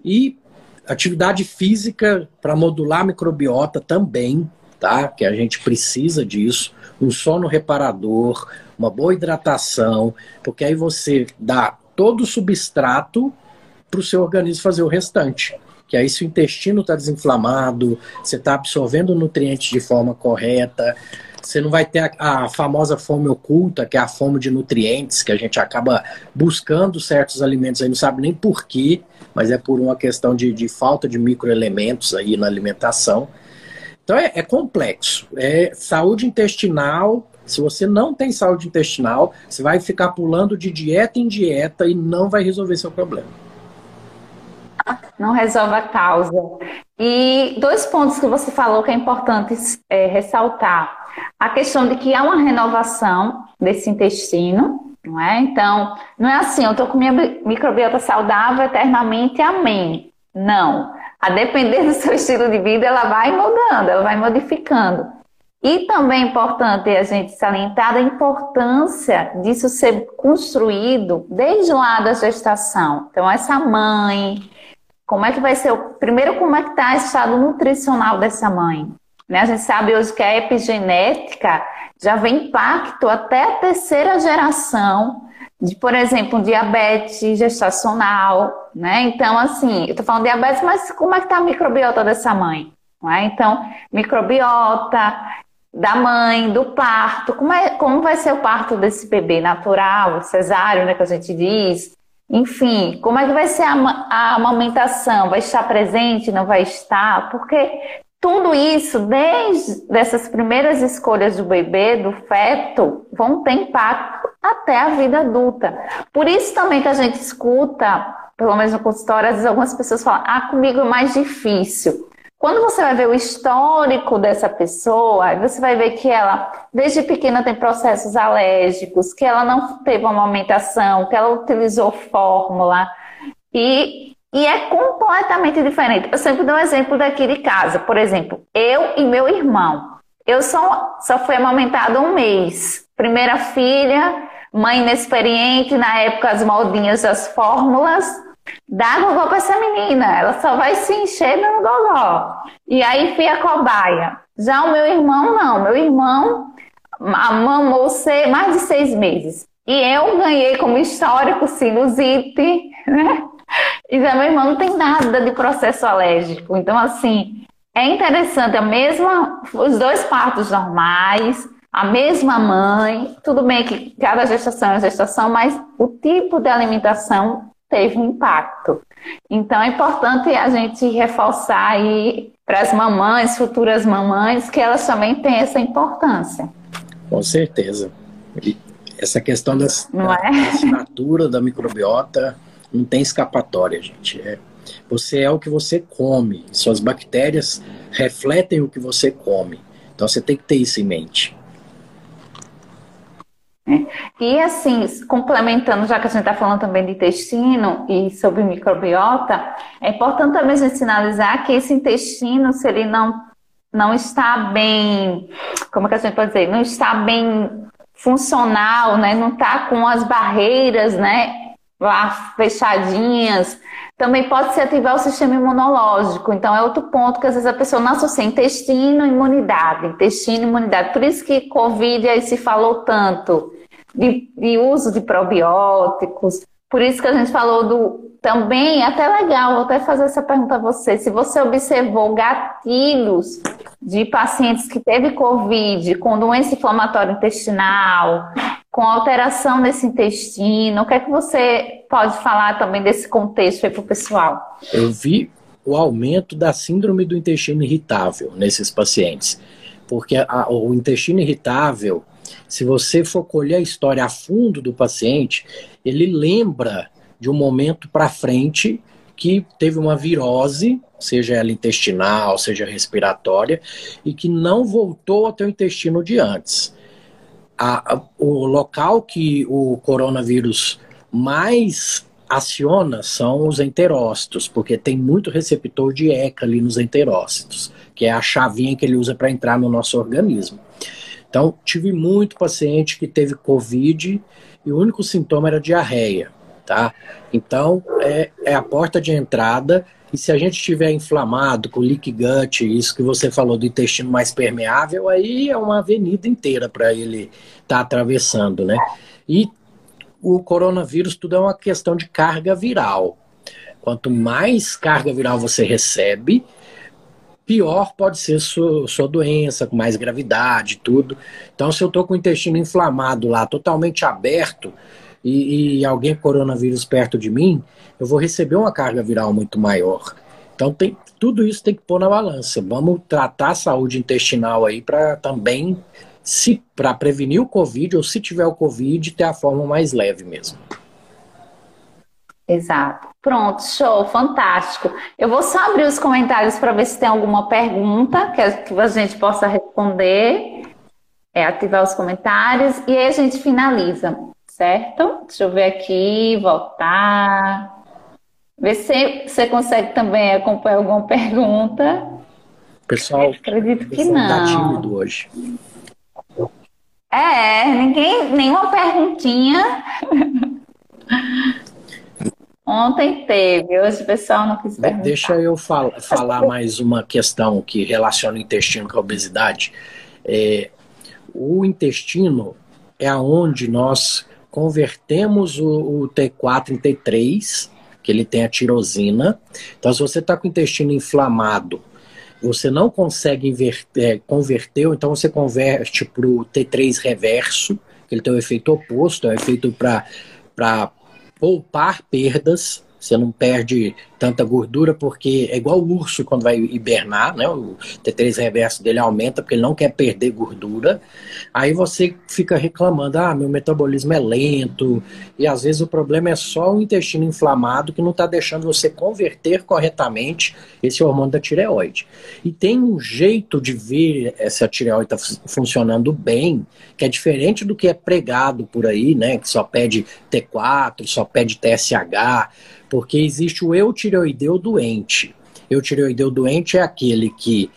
E 0.04 0.38
atividade 0.86 1.44
física 1.44 2.28
para 2.40 2.56
modular 2.56 3.00
a 3.00 3.04
microbiota 3.04 3.80
também 3.80 4.50
tá? 4.82 5.06
Que 5.06 5.24
a 5.24 5.32
gente 5.32 5.60
precisa 5.60 6.26
disso, 6.26 6.74
um 7.00 7.08
sono 7.08 7.46
reparador, 7.46 8.50
uma 8.76 8.90
boa 8.90 9.14
hidratação, 9.14 10.12
porque 10.42 10.64
aí 10.64 10.74
você 10.74 11.24
dá 11.38 11.78
todo 11.94 12.24
o 12.24 12.26
substrato 12.26 13.32
para 13.88 14.00
o 14.00 14.02
seu 14.02 14.22
organismo 14.22 14.60
fazer 14.60 14.82
o 14.82 14.88
restante. 14.88 15.56
Que 15.86 15.96
aí 15.96 16.08
se 16.08 16.24
o 16.24 16.26
intestino 16.26 16.80
está 16.80 16.96
desinflamado, 16.96 17.96
você 18.24 18.34
está 18.34 18.54
absorvendo 18.54 19.14
nutrientes 19.14 19.70
de 19.70 19.78
forma 19.78 20.16
correta, 20.16 20.96
você 21.42 21.60
não 21.60 21.70
vai 21.70 21.84
ter 21.84 22.12
a, 22.18 22.44
a, 22.44 22.48
famosa 22.48 22.96
fome 22.96 23.28
oculta, 23.28 23.84
que 23.84 23.96
é 23.96 24.00
a 24.00 24.08
fome 24.08 24.38
de 24.38 24.50
nutrientes, 24.50 25.22
que 25.22 25.32
a 25.32 25.36
gente 25.36 25.58
acaba 25.58 26.02
buscando 26.34 27.00
certos 27.00 27.42
alimentos 27.42 27.82
aí, 27.82 27.88
não 27.88 27.96
sabe 27.96 28.22
nem 28.22 28.32
por 28.32 28.64
quê, 28.66 29.02
mas 29.34 29.50
é 29.50 29.58
por 29.58 29.80
uma 29.80 29.96
questão 29.96 30.34
de, 30.34 30.52
de 30.52 30.68
falta 30.68 31.08
de 31.08 31.18
microelementos 31.18 32.14
aí 32.14 32.36
na 32.36 32.46
alimentação. 32.46 33.28
Então 34.04 34.16
é, 34.16 34.32
é 34.34 34.42
complexo. 34.42 35.28
É 35.36 35.72
saúde 35.74 36.26
intestinal. 36.26 37.26
Se 37.44 37.60
você 37.60 37.86
não 37.86 38.14
tem 38.14 38.30
saúde 38.30 38.68
intestinal, 38.68 39.32
você 39.48 39.62
vai 39.62 39.80
ficar 39.80 40.12
pulando 40.12 40.56
de 40.56 40.70
dieta 40.70 41.18
em 41.18 41.28
dieta 41.28 41.86
e 41.86 41.94
não 41.94 42.28
vai 42.28 42.42
resolver 42.42 42.76
seu 42.76 42.90
problema. 42.90 43.28
Não 45.18 45.32
resolve 45.32 45.74
a 45.74 45.82
causa. 45.82 46.32
E 46.98 47.56
dois 47.60 47.86
pontos 47.86 48.18
que 48.18 48.26
você 48.26 48.50
falou 48.50 48.82
que 48.82 48.90
é 48.90 48.94
importante 48.94 49.54
é, 49.88 50.06
ressaltar. 50.06 51.01
A 51.38 51.48
questão 51.50 51.88
de 51.88 51.96
que 51.96 52.14
há 52.14 52.22
uma 52.22 52.36
renovação 52.36 53.44
desse 53.60 53.90
intestino, 53.90 54.94
não 55.04 55.20
é? 55.20 55.40
Então, 55.40 55.96
não 56.18 56.28
é 56.28 56.36
assim, 56.36 56.64
eu 56.64 56.72
estou 56.72 56.86
com 56.86 56.98
minha 56.98 57.12
microbiota 57.44 57.98
saudável 57.98 58.64
eternamente, 58.64 59.42
amém. 59.42 60.12
Não. 60.34 60.94
A 61.20 61.30
depender 61.30 61.84
do 61.84 61.92
seu 61.94 62.14
estilo 62.14 62.50
de 62.50 62.58
vida, 62.58 62.86
ela 62.86 63.04
vai 63.04 63.32
mudando, 63.32 63.88
ela 63.88 64.02
vai 64.02 64.16
modificando. 64.16 65.06
E 65.62 65.86
também 65.86 66.24
é 66.24 66.26
importante 66.26 66.90
a 66.90 67.04
gente 67.04 67.32
salientar 67.32 67.94
a 67.94 68.00
importância 68.00 69.32
disso 69.42 69.68
ser 69.68 70.06
construído 70.16 71.24
desde 71.30 71.72
lá 71.72 72.00
da 72.00 72.14
gestação. 72.14 73.06
Então, 73.10 73.30
essa 73.30 73.60
mãe, 73.60 74.42
como 75.06 75.24
é 75.24 75.30
que 75.30 75.38
vai 75.38 75.54
ser 75.54 75.72
o. 75.72 75.94
Primeiro, 76.00 76.36
como 76.36 76.56
é 76.56 76.64
que 76.64 76.70
está 76.70 76.94
o 76.94 76.96
estado 76.96 77.36
nutricional 77.36 78.18
dessa 78.18 78.50
mãe? 78.50 78.92
Né? 79.32 79.40
A 79.40 79.46
gente 79.46 79.62
sabe 79.62 79.96
hoje 79.96 80.12
que 80.12 80.22
a 80.22 80.36
epigenética 80.36 81.66
já 81.98 82.16
vem 82.16 82.48
impacto 82.48 83.08
até 83.08 83.44
a 83.44 83.52
terceira 83.52 84.20
geração 84.20 85.22
de, 85.58 85.74
por 85.74 85.94
exemplo, 85.94 86.42
diabetes 86.42 87.38
gestacional, 87.38 88.70
né? 88.74 89.00
Então, 89.04 89.38
assim, 89.38 89.86
eu 89.88 89.96
tô 89.96 90.02
falando 90.02 90.24
diabetes, 90.24 90.62
mas 90.62 90.92
como 90.92 91.14
é 91.14 91.20
que 91.22 91.30
tá 91.30 91.38
a 91.38 91.40
microbiota 91.40 92.04
dessa 92.04 92.34
mãe? 92.34 92.74
É? 93.08 93.24
Então, 93.24 93.64
microbiota 93.90 95.18
da 95.72 95.96
mãe, 95.96 96.52
do 96.52 96.66
parto, 96.66 97.32
como, 97.32 97.54
é, 97.54 97.70
como 97.70 98.02
vai 98.02 98.16
ser 98.16 98.34
o 98.34 98.42
parto 98.42 98.76
desse 98.76 99.08
bebê 99.08 99.40
natural, 99.40 100.20
cesáreo, 100.20 100.84
né, 100.84 100.92
que 100.92 101.02
a 101.02 101.06
gente 101.06 101.32
diz? 101.32 101.96
Enfim, 102.28 102.98
como 103.00 103.18
é 103.18 103.26
que 103.26 103.32
vai 103.32 103.46
ser 103.46 103.62
a, 103.62 103.72
a 104.10 104.34
amamentação? 104.34 105.30
Vai 105.30 105.38
estar 105.38 105.66
presente, 105.66 106.30
não 106.30 106.44
vai 106.44 106.60
estar? 106.60 107.30
Porque 107.30 108.02
tudo 108.22 108.54
isso, 108.54 109.00
desde 109.00 109.84
essas 109.90 110.28
primeiras 110.28 110.80
escolhas 110.80 111.38
do 111.38 111.44
bebê, 111.44 111.96
do 111.96 112.12
feto, 112.12 113.04
vão 113.12 113.42
ter 113.42 113.50
impacto 113.50 114.28
até 114.40 114.78
a 114.78 114.90
vida 114.90 115.18
adulta. 115.18 115.76
Por 116.12 116.28
isso 116.28 116.54
também 116.54 116.80
que 116.80 116.86
a 116.86 116.94
gente 116.94 117.16
escuta, 117.16 118.14
pelo 118.36 118.54
menos 118.54 118.72
no 118.72 118.78
consultório, 118.78 119.28
às 119.28 119.34
vezes 119.34 119.48
algumas 119.48 119.74
pessoas 119.74 120.04
falam, 120.04 120.22
ah, 120.24 120.42
comigo 120.42 120.78
é 120.78 120.84
mais 120.84 121.14
difícil. 121.14 122.08
Quando 122.38 122.60
você 122.60 122.80
vai 122.80 122.94
ver 122.94 123.08
o 123.08 123.14
histórico 123.14 124.16
dessa 124.20 124.48
pessoa, 124.48 125.34
você 125.34 125.60
vai 125.60 125.74
ver 125.74 125.90
que 125.92 126.08
ela, 126.08 126.52
desde 126.72 127.02
pequena, 127.02 127.42
tem 127.42 127.56
processos 127.56 128.14
alérgicos, 128.14 129.12
que 129.12 129.24
ela 129.24 129.44
não 129.44 129.82
teve 129.82 130.04
uma 130.04 130.10
amamentação, 130.10 131.08
que 131.08 131.16
ela 131.16 131.30
utilizou 131.30 131.90
fórmula. 131.90 132.86
E 133.52 134.11
e 134.32 134.46
é 134.46 134.70
completamente 134.70 135.62
diferente. 135.62 136.08
Eu 136.10 136.18
sempre 136.18 136.44
dou 136.44 136.54
um 136.54 136.58
exemplo 136.58 136.96
daqui 136.96 137.26
de 137.26 137.36
casa. 137.40 137.78
Por 137.78 137.96
exemplo, 137.96 138.46
eu 138.54 138.94
e 138.96 139.04
meu 139.04 139.28
irmão. 139.28 139.98
Eu 140.26 140.40
só, 140.40 140.96
só 141.00 141.18
fui 141.18 141.34
amamentada 141.34 142.00
um 142.00 142.14
mês. 142.14 142.86
Primeira 142.96 143.36
filha, 143.36 144.28
mãe 144.52 144.80
inexperiente, 144.80 145.76
na 145.76 145.98
época 145.98 146.30
as 146.30 146.42
moldinhas 146.42 147.02
das 147.02 147.28
fórmulas. 147.28 148.06
Dá 148.68 148.98
gogó 149.00 149.26
pra 149.26 149.36
essa 149.36 149.58
menina, 149.58 150.18
ela 150.18 150.40
só 150.40 150.56
vai 150.56 150.74
se 150.74 150.92
encher 150.94 151.36
no 151.36 151.62
gogó. 151.62 152.42
E 152.66 152.82
aí 152.82 153.14
fui 153.14 153.28
a 153.28 153.40
cobaia. 153.40 154.18
Já 154.38 154.64
o 154.64 154.72
meu 154.72 154.86
irmão, 154.86 155.36
não. 155.36 155.62
Meu 155.62 155.76
irmão 155.76 156.52
mamou 156.98 157.88
mais 158.30 158.52
de 158.54 158.60
seis 158.60 158.94
meses. 158.94 159.46
E 159.66 159.72
eu 159.72 160.18
ganhei 160.18 160.56
como 160.56 160.78
histórico 160.78 161.46
sinusite, 161.46 162.70
né? 162.86 163.28
E 163.90 163.98
meu 163.98 164.08
irmão 164.08 164.44
não 164.46 164.56
tem 164.56 164.76
nada 164.76 165.20
de 165.20 165.32
processo 165.32 165.86
alérgico. 165.86 166.56
Então, 166.56 166.76
assim, 166.78 167.46
é 167.74 167.86
interessante, 167.86 168.56
a 168.56 168.62
mesma, 168.62 169.42
os 169.52 169.78
dois 169.78 170.04
partos 170.04 170.50
normais, 170.50 171.48
a 171.72 171.86
mesma 171.86 172.38
mãe, 172.38 173.16
tudo 173.24 173.42
bem 173.42 173.64
que 173.64 173.96
cada 173.98 174.26
gestação 174.26 174.72
é 174.72 174.80
gestação, 174.80 175.30
mas 175.30 175.58
o 175.78 175.88
tipo 175.88 176.38
de 176.38 176.48
alimentação 176.48 177.50
teve 177.70 177.96
um 177.96 178.10
impacto. 178.10 178.82
Então 179.30 179.60
é 179.60 179.68
importante 179.68 180.28
a 180.28 180.50
gente 180.50 180.86
reforçar 180.90 181.70
aí 181.70 182.32
para 182.44 182.60
as 182.60 182.74
mamães, 182.74 183.38
futuras 183.38 183.86
mamães, 183.86 184.50
que 184.50 184.60
elas 184.60 184.86
também 184.86 185.14
têm 185.16 185.36
essa 185.36 185.58
importância. 185.58 186.48
Com 187.08 187.22
certeza. 187.22 187.90
Essa 188.98 189.20
questão 189.20 189.56
da, 189.56 189.66
da 189.66 190.14
é? 190.22 190.28
assinatura 190.28 191.28
da 191.28 191.40
microbiota 191.40 192.36
não 192.72 192.84
tem 192.84 193.02
escapatória, 193.02 193.80
gente. 193.82 194.20
É, 194.20 194.38
você 194.88 195.20
é 195.20 195.30
o 195.30 195.38
que 195.38 195.50
você 195.50 195.80
come. 195.80 196.44
Suas 196.52 196.80
bactérias 196.80 197.62
refletem 197.90 198.60
o 198.60 198.68
que 198.68 198.78
você 198.78 199.10
come. 199.10 199.60
Então 199.94 200.08
você 200.08 200.20
tem 200.20 200.36
que 200.36 200.44
ter 200.44 200.56
isso 200.56 200.80
em 200.80 200.84
mente. 200.84 201.36
É. 203.66 203.86
E 204.20 204.40
assim, 204.40 204.86
complementando, 205.06 205.86
já 205.86 205.98
que 206.00 206.06
a 206.06 206.10
gente 206.10 206.20
está 206.20 206.34
falando 206.34 206.60
também 206.60 206.84
de 206.84 206.92
intestino 206.92 207.86
e 207.88 208.10
sobre 208.10 208.42
microbiota, 208.42 209.54
é 209.80 209.90
importante 209.90 210.32
também 210.32 210.52
a 210.52 210.56
gente 210.56 210.78
sinalizar 210.78 211.46
que 211.46 211.52
esse 211.52 211.72
intestino, 211.72 212.52
se 212.52 212.68
ele 212.68 212.84
não, 212.84 213.14
não 213.72 213.94
está 213.94 214.50
bem, 214.52 215.28
como 215.72 215.86
é 215.86 215.90
que 215.90 215.94
a 215.94 215.98
gente 215.98 216.14
pode 216.14 216.32
dizer, 216.32 216.48
não 216.48 216.60
está 216.60 216.96
bem 216.96 217.66
funcional, 217.94 218.98
né? 218.98 219.14
não 219.14 219.28
está 219.28 219.66
com 219.68 219.86
as 219.86 220.02
barreiras, 220.02 220.94
né? 220.94 221.51
Lá 221.82 222.34
fechadinhas, 222.36 223.60
também 223.98 224.28
pode 224.28 224.54
se 224.54 224.60
ativar 224.60 224.94
o 224.94 224.98
sistema 224.98 225.34
imunológico. 225.34 226.32
Então, 226.32 226.54
é 226.54 226.62
outro 226.62 226.84
ponto 226.84 227.20
que 227.20 227.26
às 227.26 227.34
vezes 227.34 227.46
a 227.46 227.52
pessoa 227.52 227.80
não 227.80 227.92
associa 227.92 228.24
intestino, 228.24 229.06
imunidade, 229.06 229.86
intestino, 229.86 230.44
imunidade. 230.44 230.92
Por 230.92 231.02
isso 231.02 231.24
que 231.24 231.48
Covid 231.48 232.08
aí 232.08 232.22
se 232.22 232.36
falou 232.36 232.84
tanto 232.84 233.52
de, 233.94 234.30
de 234.36 234.58
uso 234.58 234.92
de 234.92 235.00
probióticos, 235.00 236.46
por 236.70 236.80
isso 236.80 237.02
que 237.02 237.08
a 237.08 237.12
gente 237.12 237.30
falou 237.30 237.64
do 237.64 238.12
também, 238.22 238.84
até 238.84 239.08
legal, 239.08 239.54
vou 239.54 239.64
até 239.64 239.80
fazer 239.80 240.04
essa 240.04 240.22
pergunta 240.22 240.54
a 240.54 240.58
você. 240.58 240.96
Se 240.96 241.10
você 241.10 241.42
observou 241.42 242.14
gatilhos 242.14 243.42
de 243.80 244.04
pacientes 244.04 244.68
que 244.68 244.78
teve 244.78 245.10
Covid 245.10 245.96
com 245.96 246.18
doença 246.18 246.54
inflamatória 246.54 247.12
intestinal, 247.12 248.28
com 248.72 248.80
alteração 248.80 249.60
nesse 249.60 249.84
intestino, 249.84 250.80
o 250.80 250.86
que 250.86 250.94
é 250.94 251.00
que 251.00 251.10
você 251.10 251.84
pode 251.90 252.16
falar 252.22 252.58
também 252.58 252.82
desse 252.82 253.06
contexto 253.06 253.66
aí 253.66 253.70
para 253.70 253.82
o 253.82 253.84
pessoal? 253.84 254.58
Eu 254.72 254.90
vi 254.90 255.30
o 255.62 255.76
aumento 255.76 256.34
da 256.34 256.54
síndrome 256.54 257.04
do 257.04 257.14
intestino 257.14 257.62
irritável 257.62 258.32
nesses 258.34 258.70
pacientes. 258.70 259.38
Porque 259.86 260.16
a, 260.16 260.50
o 260.50 260.72
intestino 260.72 261.20
irritável, 261.20 262.02
se 262.48 262.64
você 262.64 263.04
for 263.04 263.24
colher 263.24 263.56
a 263.56 263.60
história 263.60 264.02
a 264.02 264.08
fundo 264.08 264.62
do 264.62 264.72
paciente, 264.72 265.44
ele 265.84 266.06
lembra 266.06 266.88
de 267.20 267.28
um 267.28 267.34
momento 267.34 267.90
para 267.90 268.08
frente 268.08 268.82
que 269.14 269.44
teve 269.58 269.78
uma 269.78 269.94
virose, 269.94 270.80
seja 270.98 271.34
ela 271.34 271.52
intestinal, 271.52 272.38
seja 272.38 272.64
respiratória, 272.64 273.60
e 274.02 274.14
que 274.14 274.30
não 274.30 274.64
voltou 274.64 275.26
até 275.26 275.44
o 275.44 275.48
intestino 275.48 276.02
de 276.02 276.18
antes. 276.18 276.74
A, 277.64 278.02
o 278.18 278.44
local 278.44 279.02
que 279.02 279.46
o 279.48 279.76
coronavírus 279.84 280.80
mais 281.12 282.04
aciona 282.28 283.02
são 283.02 283.46
os 283.46 283.60
enterócitos, 283.60 284.48
porque 284.48 284.78
tem 284.78 284.96
muito 284.96 285.30
receptor 285.30 285.92
de 285.92 286.10
ECA 286.10 286.44
ali 286.44 286.60
nos 286.60 286.78
enterócitos, 286.78 287.72
que 287.94 288.06
é 288.06 288.10
a 288.10 288.22
chavinha 288.22 288.74
que 288.74 288.84
ele 288.84 288.96
usa 288.96 289.14
para 289.14 289.30
entrar 289.30 289.58
no 289.58 289.68
nosso 289.68 289.98
organismo. 289.98 290.58
Então, 291.28 291.54
tive 291.64 291.92
muito 291.92 292.36
paciente 292.36 292.98
que 292.98 293.06
teve 293.06 293.34
Covid 293.34 294.20
e 294.66 294.72
o 294.72 294.78
único 294.78 295.02
sintoma 295.02 295.48
era 295.48 295.60
diarreia, 295.60 296.30
tá? 296.66 296.92
Então, 297.32 297.82
é, 298.00 298.30
é 298.44 298.54
a 298.54 298.62
porta 298.62 299.00
de 299.00 299.12
entrada 299.12 299.86
e 300.12 300.18
se 300.18 300.30
a 300.30 300.36
gente 300.36 300.54
estiver 300.54 300.90
inflamado 300.90 301.70
com 301.70 301.80
leak 301.80 302.12
gut, 302.12 302.66
isso 302.66 302.94
que 302.94 303.02
você 303.02 303.30
falou 303.30 303.56
do 303.56 303.64
intestino 303.64 304.10
mais 304.10 304.30
permeável, 304.30 305.08
aí 305.08 305.48
é 305.48 305.56
uma 305.56 305.78
avenida 305.78 306.28
inteira 306.28 306.68
para 306.68 306.92
ele 306.92 307.30
estar 307.62 307.76
tá 307.76 307.80
atravessando, 307.80 308.64
né? 308.64 308.76
E 309.26 309.48
o 310.20 310.42
coronavírus 310.42 311.16
tudo 311.16 311.36
é 311.36 311.38
uma 311.38 311.54
questão 311.54 311.96
de 311.96 312.08
carga 312.08 312.54
viral. 312.54 313.16
Quanto 313.80 314.10
mais 314.10 314.76
carga 314.76 315.12
viral 315.12 315.38
você 315.38 315.64
recebe, 315.64 316.44
pior 317.46 317.94
pode 317.96 318.18
ser 318.18 318.38
sua, 318.38 318.86
sua 318.86 319.08
doença, 319.08 319.66
com 319.66 319.74
mais 319.74 319.96
gravidade, 319.96 320.76
tudo. 320.76 321.16
Então, 321.54 321.72
se 321.72 321.82
eu 321.82 321.88
estou 321.88 322.06
com 322.06 322.14
o 322.14 322.16
intestino 322.16 322.56
inflamado 322.56 323.28
lá, 323.28 323.46
totalmente 323.46 324.04
aberto, 324.04 324.72
e, 325.24 325.78
e 325.78 325.84
alguém 325.84 326.14
coronavírus 326.14 326.84
perto 326.84 327.18
de 327.18 327.30
mim, 327.30 327.62
eu 327.98 328.06
vou 328.06 328.18
receber 328.18 328.56
uma 328.56 328.72
carga 328.72 329.02
viral 329.02 329.32
muito 329.32 329.58
maior. 329.58 330.14
Então, 330.54 330.72
tem, 330.72 330.96
tudo 331.18 331.46
isso 331.46 331.62
tem 331.62 331.74
que 331.74 331.82
pôr 331.82 332.00
na 332.00 332.08
balança. 332.08 332.60
Vamos 332.60 333.00
tratar 333.08 333.50
a 333.50 333.54
saúde 333.54 333.98
intestinal 333.98 334.64
aí 334.64 334.82
para 334.82 335.16
também 335.16 335.76
se 336.22 336.62
para 336.76 336.94
prevenir 336.94 337.40
o 337.40 337.46
Covid 337.46 337.96
ou 337.96 338.02
se 338.02 338.20
tiver 338.20 338.46
o 338.46 338.54
Covid, 338.54 339.12
ter 339.12 339.24
a 339.24 339.34
forma 339.34 339.66
mais 339.66 339.92
leve 339.92 340.24
mesmo. 340.24 340.58
Exato. 342.46 343.08
Pronto, 343.20 343.62
show, 343.62 344.04
fantástico. 344.06 344.92
Eu 345.16 345.28
vou 345.28 345.42
só 345.42 345.70
abrir 345.70 345.84
os 345.84 345.98
comentários 345.98 346.58
para 346.58 346.72
ver 346.72 346.86
se 346.86 346.98
tem 346.98 347.08
alguma 347.08 347.48
pergunta 347.48 348.32
que 348.32 348.40
a 348.40 348.88
gente 348.88 349.16
possa 349.16 349.46
responder. 349.46 350.62
É, 351.34 351.46
ativar 351.46 351.82
os 351.82 351.94
comentários 351.94 352.76
e 352.86 352.94
aí 352.94 353.06
a 353.06 353.10
gente 353.10 353.38
finaliza, 353.38 354.18
certo? 354.62 355.24
Deixa 355.26 355.42
eu 355.42 355.50
ver 355.50 355.64
aqui, 355.64 356.38
voltar. 356.40 357.82
Ver 358.56 358.76
se 358.76 359.26
você 359.26 359.48
consegue 359.48 359.92
também 359.92 360.34
acompanhar 360.34 360.76
alguma 360.76 361.02
pergunta. 361.08 362.08
Pessoal, 362.86 363.32
acredito 363.32 363.88
que 363.88 363.96
pessoal 363.96 364.14
tá 364.14 364.20
não. 364.20 364.46
Tá 364.46 364.68
tímido 364.68 364.94
hoje. 364.94 365.28
É, 367.10 367.64
ninguém, 367.64 368.30
nenhuma 368.30 368.70
perguntinha. 368.70 369.82
Ontem 372.64 373.26
teve, 373.26 373.80
hoje 373.80 374.02
o 374.02 374.06
pessoal 374.06 374.46
não 374.46 374.62
quis 374.62 374.78
perguntar. 374.78 375.02
Deixa 375.02 375.34
eu 375.34 375.56
fal 375.56 375.92
falar 376.00 376.46
mais 376.46 376.78
uma 376.78 377.02
questão 377.02 377.60
que 377.60 377.82
relaciona 377.82 378.38
o 378.38 378.40
intestino 378.40 378.88
com 378.88 378.96
a 378.96 379.00
obesidade. 379.00 379.72
É, 380.24 380.70
o 381.34 381.64
intestino 381.64 382.54
é 382.98 383.08
aonde 383.08 383.68
nós 383.68 384.24
convertemos 384.52 385.58
o, 385.58 385.66
o 385.66 386.08
T4 386.08 386.70
em 386.70 386.76
T3, 386.76 387.68
que 388.00 388.12
ele 388.12 388.24
tem 388.24 388.44
a 388.44 388.48
tirosina. 388.48 389.40
Então, 389.78 389.92
se 389.92 389.98
você 389.98 390.20
está 390.20 390.36
com 390.36 390.46
o 390.46 390.50
intestino 390.50 390.92
inflamado 390.92 391.82
você 392.42 392.70
não 392.70 392.90
consegue 392.90 393.48
inverter, 393.48 394.16
é, 394.16 394.20
converter, 394.26 394.88
então 394.88 395.10
você 395.10 395.28
converte 395.28 396.04
para 396.04 396.26
o 396.26 396.44
T3 396.44 396.98
reverso, 396.98 397.78
que 398.08 398.14
ele 398.14 398.20
tem 398.20 398.32
o 398.32 398.38
efeito 398.38 398.72
oposto, 398.72 399.28
é 399.28 399.30
um 399.30 399.34
efeito 399.34 399.72
para 399.72 400.92
poupar 401.38 402.02
perdas 402.10 402.84
você 403.02 403.16
não 403.16 403.32
perde 403.32 403.94
tanta 404.16 404.44
gordura 404.44 404.94
porque 404.94 405.48
é 405.50 405.56
igual 405.56 405.80
o 405.80 405.96
urso 405.96 406.24
quando 406.24 406.44
vai 406.44 406.56
hibernar, 406.56 407.36
né? 407.36 407.48
O 407.48 407.76
T3 408.04 408.36
reverso 408.40 408.80
dele 408.80 409.00
aumenta 409.00 409.42
porque 409.42 409.56
ele 409.56 409.62
não 409.62 409.74
quer 409.74 409.88
perder 409.92 410.30
gordura. 410.30 411.02
Aí 411.52 411.72
você 411.72 412.14
fica 412.28 412.56
reclamando: 412.56 413.18
"Ah, 413.18 413.34
meu 413.34 413.48
metabolismo 413.48 414.12
é 414.12 414.20
lento". 414.20 415.02
E 415.36 415.44
às 415.44 415.64
vezes 415.64 415.80
o 415.80 415.88
problema 415.88 416.30
é 416.30 416.36
só 416.36 416.72
o 416.72 416.80
intestino 416.80 417.24
inflamado 417.24 417.92
que 417.92 418.00
não 418.00 418.12
está 418.12 418.24
deixando 418.24 418.64
você 418.64 418.88
converter 418.88 419.64
corretamente 419.64 420.54
esse 420.80 421.02
hormônio 421.02 421.32
da 421.32 421.40
tireoide. 421.40 422.06
E 422.44 422.52
tem 422.52 422.78
um 422.78 423.00
jeito 423.00 423.60
de 423.60 423.72
ver 423.72 424.36
essa 424.38 424.68
tireoide 424.68 425.08
tá 425.08 425.16
funcionando 425.46 426.12
bem, 426.12 426.64
que 426.96 427.04
é 427.04 427.08
diferente 427.08 427.64
do 427.64 427.74
que 427.74 427.88
é 427.88 427.94
pregado 427.94 428.68
por 428.70 428.86
aí, 428.86 429.16
né? 429.16 429.38
Que 429.38 429.48
só 429.48 429.64
pede 429.64 430.06
T4, 430.30 431.08
só 431.08 431.24
pede 431.24 431.58
TSH 431.58 432.52
porque 432.92 433.16
existe 433.16 433.64
o 433.64 433.74
eutireoideu 433.74 434.58
doente. 434.58 435.34
Eutireoideu 435.70 436.30
doente 436.30 436.76
é 436.76 436.82
aquele 436.82 437.30
que, 437.30 437.70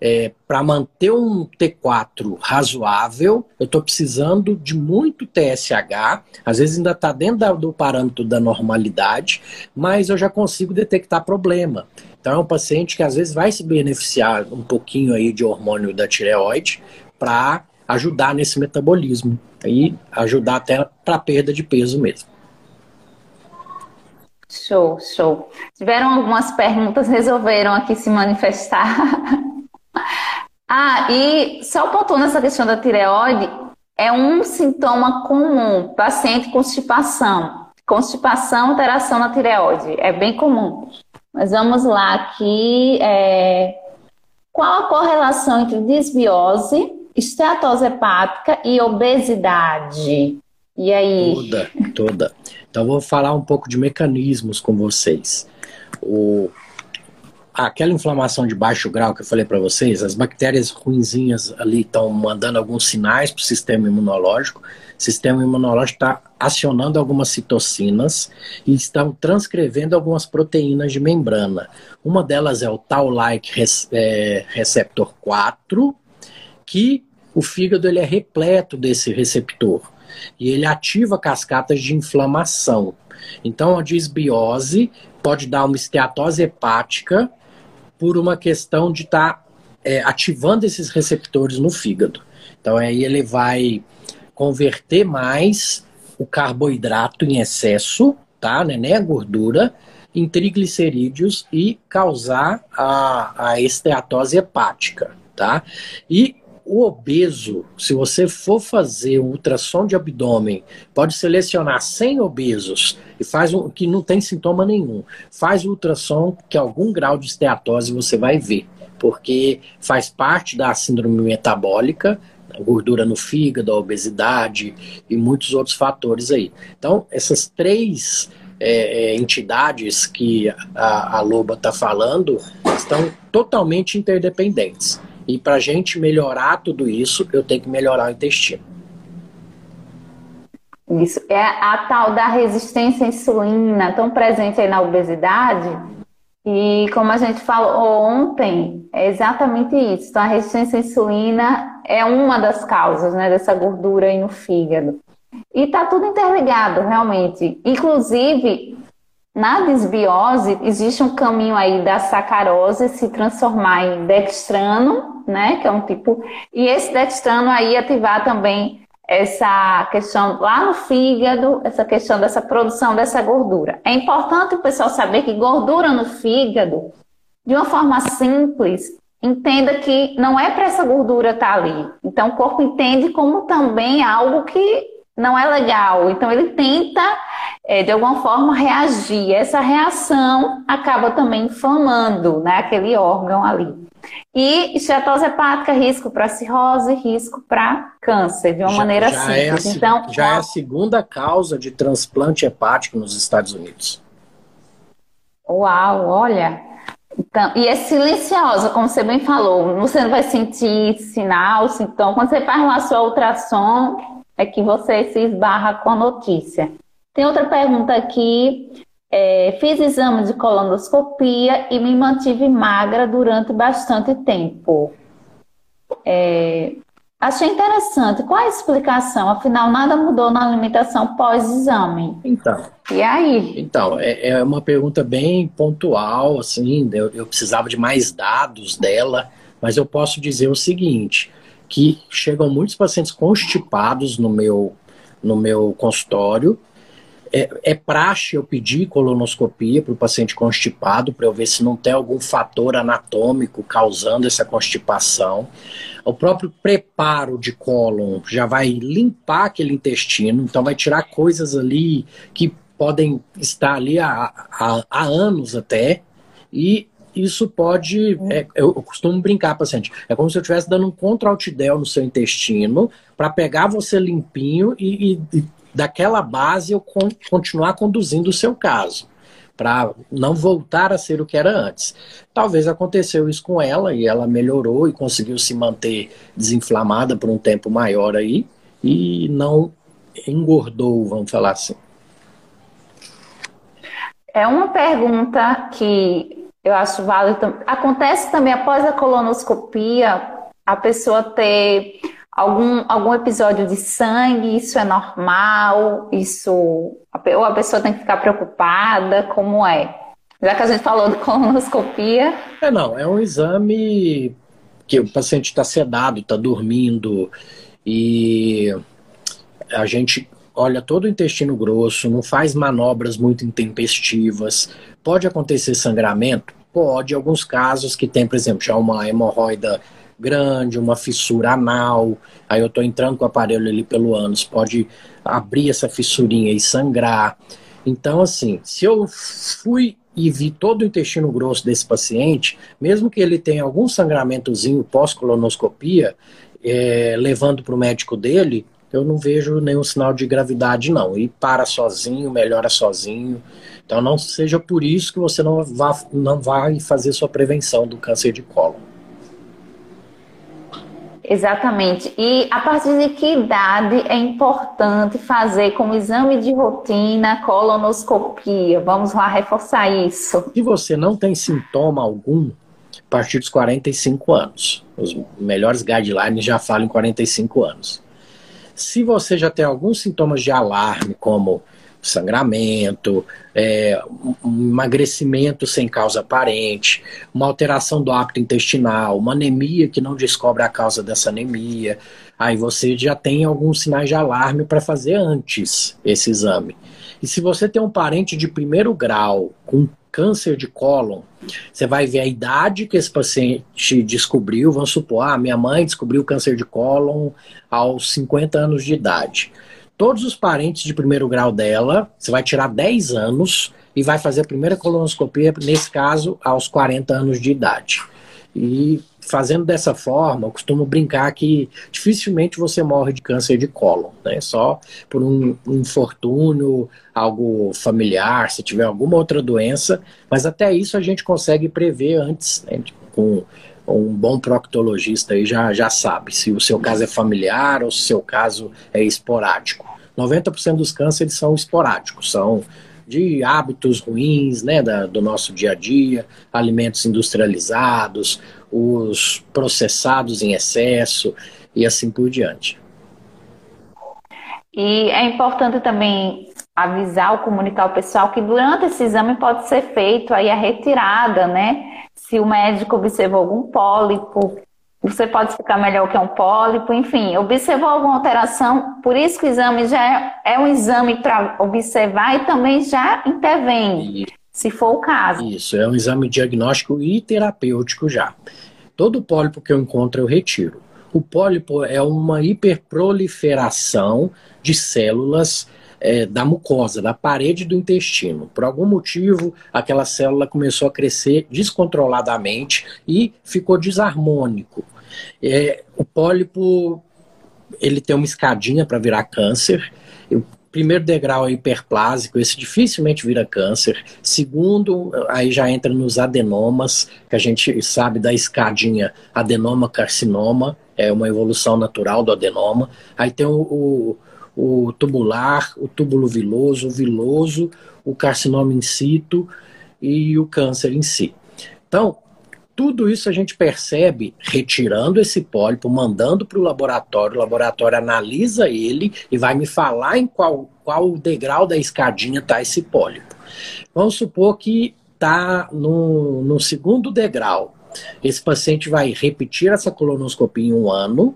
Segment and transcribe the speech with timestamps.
[0.00, 6.90] é, para manter um T4 razoável, eu estou precisando de muito TSH, às vezes ainda
[6.90, 9.40] está dentro do parâmetro da normalidade,
[9.72, 11.86] mas eu já consigo detectar problema.
[12.20, 15.94] Então é um paciente que às vezes vai se beneficiar um pouquinho aí de hormônio
[15.94, 16.82] da tireoide
[17.20, 22.34] para ajudar nesse metabolismo e ajudar até para perda de peso mesmo.
[24.64, 25.50] Show, show.
[25.76, 28.96] Tiveram algumas perguntas, resolveram aqui se manifestar.
[30.68, 33.48] ah, e só pontuando essa questão da tireoide,
[33.96, 37.66] é um sintoma comum, paciente constipação.
[37.86, 40.88] Constipação, alteração na tireoide, é bem comum.
[41.32, 42.98] Mas vamos lá aqui.
[43.00, 43.78] É...
[44.52, 50.38] Qual a correlação entre desbiose, esteatose hepática e obesidade?
[50.76, 51.34] E aí?
[51.34, 52.32] Toda, toda.
[52.76, 55.48] Então, vou falar um pouco de mecanismos com vocês.
[56.02, 56.50] O,
[57.54, 62.10] aquela inflamação de baixo grau que eu falei para vocês, as bactérias ruinzinhas ali estão
[62.10, 64.60] mandando alguns sinais para o sistema imunológico.
[64.60, 68.30] O sistema imunológico está acionando algumas citocinas
[68.66, 71.70] e estão transcrevendo algumas proteínas de membrana.
[72.04, 73.52] Uma delas é o Tau-like
[73.90, 75.96] é, receptor 4,
[76.66, 77.02] que
[77.34, 79.95] o fígado ele é repleto desse receptor
[80.38, 82.94] e ele ativa cascatas de inflamação.
[83.44, 84.90] Então, a disbiose
[85.22, 87.30] pode dar uma esteatose hepática
[87.98, 89.44] por uma questão de estar tá,
[89.84, 92.20] é, ativando esses receptores no fígado.
[92.60, 93.82] Então, aí ele vai
[94.34, 95.86] converter mais
[96.18, 98.64] o carboidrato em excesso, tá?
[98.64, 98.76] Né?
[98.76, 99.74] Nem a gordura,
[100.14, 105.62] em triglicerídeos e causar a, a esteatose hepática, tá?
[106.08, 106.36] E
[106.66, 113.24] o obeso, se você for fazer um ultrassom de abdômen, pode selecionar 100 obesos e
[113.24, 115.04] faz um que não tem sintoma nenhum.
[115.30, 118.66] Faz o ultrassom que algum grau de esteatose você vai ver,
[118.98, 122.20] porque faz parte da síndrome metabólica,
[122.60, 124.74] gordura no fígado, a obesidade
[125.08, 126.52] e muitos outros fatores aí.
[126.76, 132.38] Então, essas três é, é entidades que a, a Loba está falando
[132.76, 135.00] estão totalmente interdependentes.
[135.26, 138.62] E para a gente melhorar tudo isso, eu tenho que melhorar o intestino.
[140.88, 141.20] Isso.
[141.28, 145.68] É a tal da resistência à insulina, tão presente aí na obesidade.
[146.44, 150.10] E como a gente falou ontem, é exatamente isso.
[150.10, 155.00] Então, a resistência à insulina é uma das causas né, dessa gordura aí no fígado.
[155.52, 157.60] E está tudo interligado, realmente.
[157.64, 158.78] Inclusive,
[159.36, 165.70] na desbiose, existe um caminho aí da sacarose se transformar em dextrano, né, que é
[165.70, 166.24] um tipo,
[166.54, 172.96] e esse dextrano aí ativar também essa questão lá no fígado, essa questão dessa produção
[172.96, 173.78] dessa gordura.
[173.84, 176.92] É importante o pessoal saber que gordura no fígado,
[177.44, 181.86] de uma forma simples, entenda que não é para essa gordura estar tá ali.
[182.02, 186.10] Então o corpo entende como também algo que não é legal.
[186.10, 187.00] Então ele tenta,
[187.64, 189.32] é, de alguma forma, reagir.
[189.32, 193.86] Essa reação acaba também inflamando né, aquele órgão ali.
[194.34, 199.66] E esteatose hepática, risco para cirrose, risco para câncer, de uma já, maneira já simples.
[199.66, 204.02] É a, então, já é a segunda causa de transplante hepático nos Estados Unidos.
[205.48, 206.60] Uau, olha.
[207.18, 209.80] Então, e é silenciosa, como você bem falou.
[209.80, 212.14] Você não vai sentir sinal, sintoma.
[212.14, 216.70] Quando você faz lá sua ultrassom, é que você se esbarra com a notícia.
[217.14, 218.84] Tem outra pergunta aqui.
[219.10, 224.92] É, fiz exame de colonoscopia e me mantive magra durante bastante tempo.
[226.04, 226.74] É,
[227.18, 228.24] achei interessante.
[228.24, 229.30] Qual a explicação?
[229.30, 232.18] Afinal, nada mudou na alimentação pós-exame.
[232.24, 232.66] Então.
[232.90, 233.58] E aí?
[233.58, 239.30] Então, é, é uma pergunta bem pontual, assim, eu, eu precisava de mais dados dela,
[239.62, 241.32] mas eu posso dizer o seguinte:
[241.68, 244.74] que chegam muitos pacientes constipados no meu,
[245.22, 246.58] no meu consultório.
[247.32, 251.76] É, é praxe eu pedir colonoscopia para o paciente constipado para eu ver se não
[251.76, 255.48] tem algum fator anatômico causando essa constipação.
[256.04, 262.06] O próprio preparo de cólon já vai limpar aquele intestino, então vai tirar coisas ali
[262.32, 266.02] que podem estar ali há, há, há anos até,
[266.52, 268.18] e isso pode.
[268.30, 269.90] É, eu costumo brincar, paciente.
[270.08, 274.74] É como se eu estivesse dando um contra-altidel no seu intestino para pegar você limpinho
[274.78, 275.44] e, e, e,
[275.74, 279.08] daquela base eu con continuar conduzindo o seu caso.
[279.56, 281.94] Para não voltar a ser o que era antes.
[282.34, 287.38] Talvez aconteceu isso com ela e ela melhorou e conseguiu se manter desinflamada por um
[287.38, 288.46] tempo maior aí
[288.84, 289.72] e não
[290.26, 291.74] engordou, vamos falar assim.
[294.34, 297.60] É uma pergunta que eu acho válido.
[297.64, 300.20] Acontece também após a colonoscopia
[300.66, 302.00] a pessoa ter
[302.32, 308.16] algum, algum episódio de sangue, isso é normal, isso ou a pessoa tem que ficar
[308.16, 309.94] preocupada, como é?
[310.42, 312.34] Já que a gente falou de colonoscopia.
[312.60, 314.34] É não, é um exame
[314.88, 317.30] que o paciente está sedado, está dormindo
[317.86, 318.76] e
[319.72, 324.70] a gente olha todo o intestino grosso, não faz manobras muito intempestivas.
[325.04, 326.54] Pode acontecer sangramento?
[326.72, 329.80] Pode, alguns casos que tem, por exemplo, já uma hemorroida
[330.18, 332.16] grande, uma fissura anal,
[332.48, 334.88] aí eu estou entrando com o aparelho ali pelo ânus, pode
[335.22, 337.38] abrir essa fissurinha e sangrar.
[337.84, 343.20] Então, assim, se eu fui e vi todo o intestino grosso desse paciente, mesmo que
[343.20, 346.16] ele tenha algum sangramentozinho pós-colonoscopia,
[346.64, 351.16] é, levando para o médico dele, eu não vejo nenhum sinal de gravidade, não.
[351.18, 353.42] E para sozinho, melhora sozinho.
[353.84, 357.96] Então não seja por isso que você não, vá, não vai fazer sua prevenção do
[357.96, 358.76] câncer de colo.
[361.28, 362.14] Exatamente.
[362.16, 368.78] E a partir de que idade é importante fazer como exame de rotina colonoscopia?
[368.80, 370.50] Vamos lá reforçar isso.
[370.54, 372.50] Se você não tem sintoma algum,
[372.98, 374.84] a partir dos 45 anos.
[374.96, 378.05] Os melhores guidelines já falam em 45 anos.
[378.76, 381.62] Se você já tem alguns sintomas de alarme, como
[382.00, 383.24] sangramento,
[383.54, 384.00] é,
[384.44, 387.02] um emagrecimento sem causa aparente,
[387.34, 391.98] uma alteração do hábito intestinal, uma anemia que não descobre a causa dessa anemia,
[392.38, 396.76] aí você já tem alguns sinais de alarme para fazer antes esse exame.
[397.22, 401.20] E se você tem um parente de primeiro grau com câncer de cólon,
[401.70, 404.72] você vai ver a idade que esse paciente descobriu.
[404.72, 407.32] Vamos supor, ah, minha mãe descobriu câncer de cólon
[407.70, 409.52] aos 50 anos de idade.
[409.94, 414.40] Todos os parentes de primeiro grau dela, você vai tirar 10 anos e vai fazer
[414.40, 418.02] a primeira colonoscopia, nesse caso, aos 40 anos de idade.
[418.54, 424.10] E fazendo dessa forma, eu costumo brincar que dificilmente você morre de câncer de cólon,
[424.24, 424.40] né?
[424.40, 430.00] Só por um, infortúnio, algo familiar, se tiver alguma outra doença,
[430.30, 432.80] mas até isso a gente consegue prever antes, né?
[433.12, 433.44] com
[433.86, 437.98] um bom proctologista aí já, já sabe se o seu caso é familiar ou se
[437.98, 439.86] o seu caso é esporádico.
[440.18, 442.64] 90% dos cânceres são esporádicos, são
[443.06, 448.40] de hábitos ruins, né, da, do nosso dia a dia, alimentos industrializados,
[448.70, 451.34] os processados em excesso
[451.74, 452.80] e assim por diante.
[454.74, 459.80] E é importante também avisar ou comunicar ao pessoal que durante esse exame pode ser
[459.94, 462.04] feito aí a retirada, né?
[462.14, 464.60] Se o médico observou algum pólipo,
[465.02, 469.38] você pode explicar melhor o que é um pólipo, enfim, observou alguma alteração, por isso
[469.38, 474.26] que o exame já é, é um exame para observar e também já intervém,
[474.56, 475.46] se for o caso.
[475.46, 478.34] Isso, é um exame diagnóstico e terapêutico já.
[478.96, 480.80] Todo pólipo que eu encontro eu retiro.
[481.12, 484.30] O pólipo é uma hiperproliferação
[484.62, 485.68] de células
[486.00, 488.50] é, da mucosa, da parede do intestino.
[488.54, 494.82] Por algum motivo, aquela célula começou a crescer descontroladamente e ficou desarmônico.
[495.42, 497.04] É, o pólipo
[497.78, 499.92] ele tem uma escadinha para virar câncer.
[500.76, 504.04] Primeiro degrau é hiperplásico, esse dificilmente vira câncer.
[504.22, 511.28] Segundo, aí já entra nos adenomas, que a gente sabe da escadinha adenoma-carcinoma, é uma
[511.28, 512.90] evolução natural do adenoma.
[513.16, 514.16] Aí tem o, o
[514.54, 517.70] o tubular, o túbulo viloso, o viloso,
[518.04, 519.48] o carcinoma in situ
[520.00, 521.34] e o câncer em si.
[521.88, 522.18] Então,
[522.76, 528.68] tudo isso a gente percebe retirando esse pólipo, mandando para o laboratório, o laboratório analisa
[528.68, 533.34] ele e vai me falar em qual, qual degrau da escadinha está esse pólipo.
[533.94, 537.74] Vamos supor que está no, no segundo degrau.
[538.22, 541.34] Esse paciente vai repetir essa colonoscopia em um ano,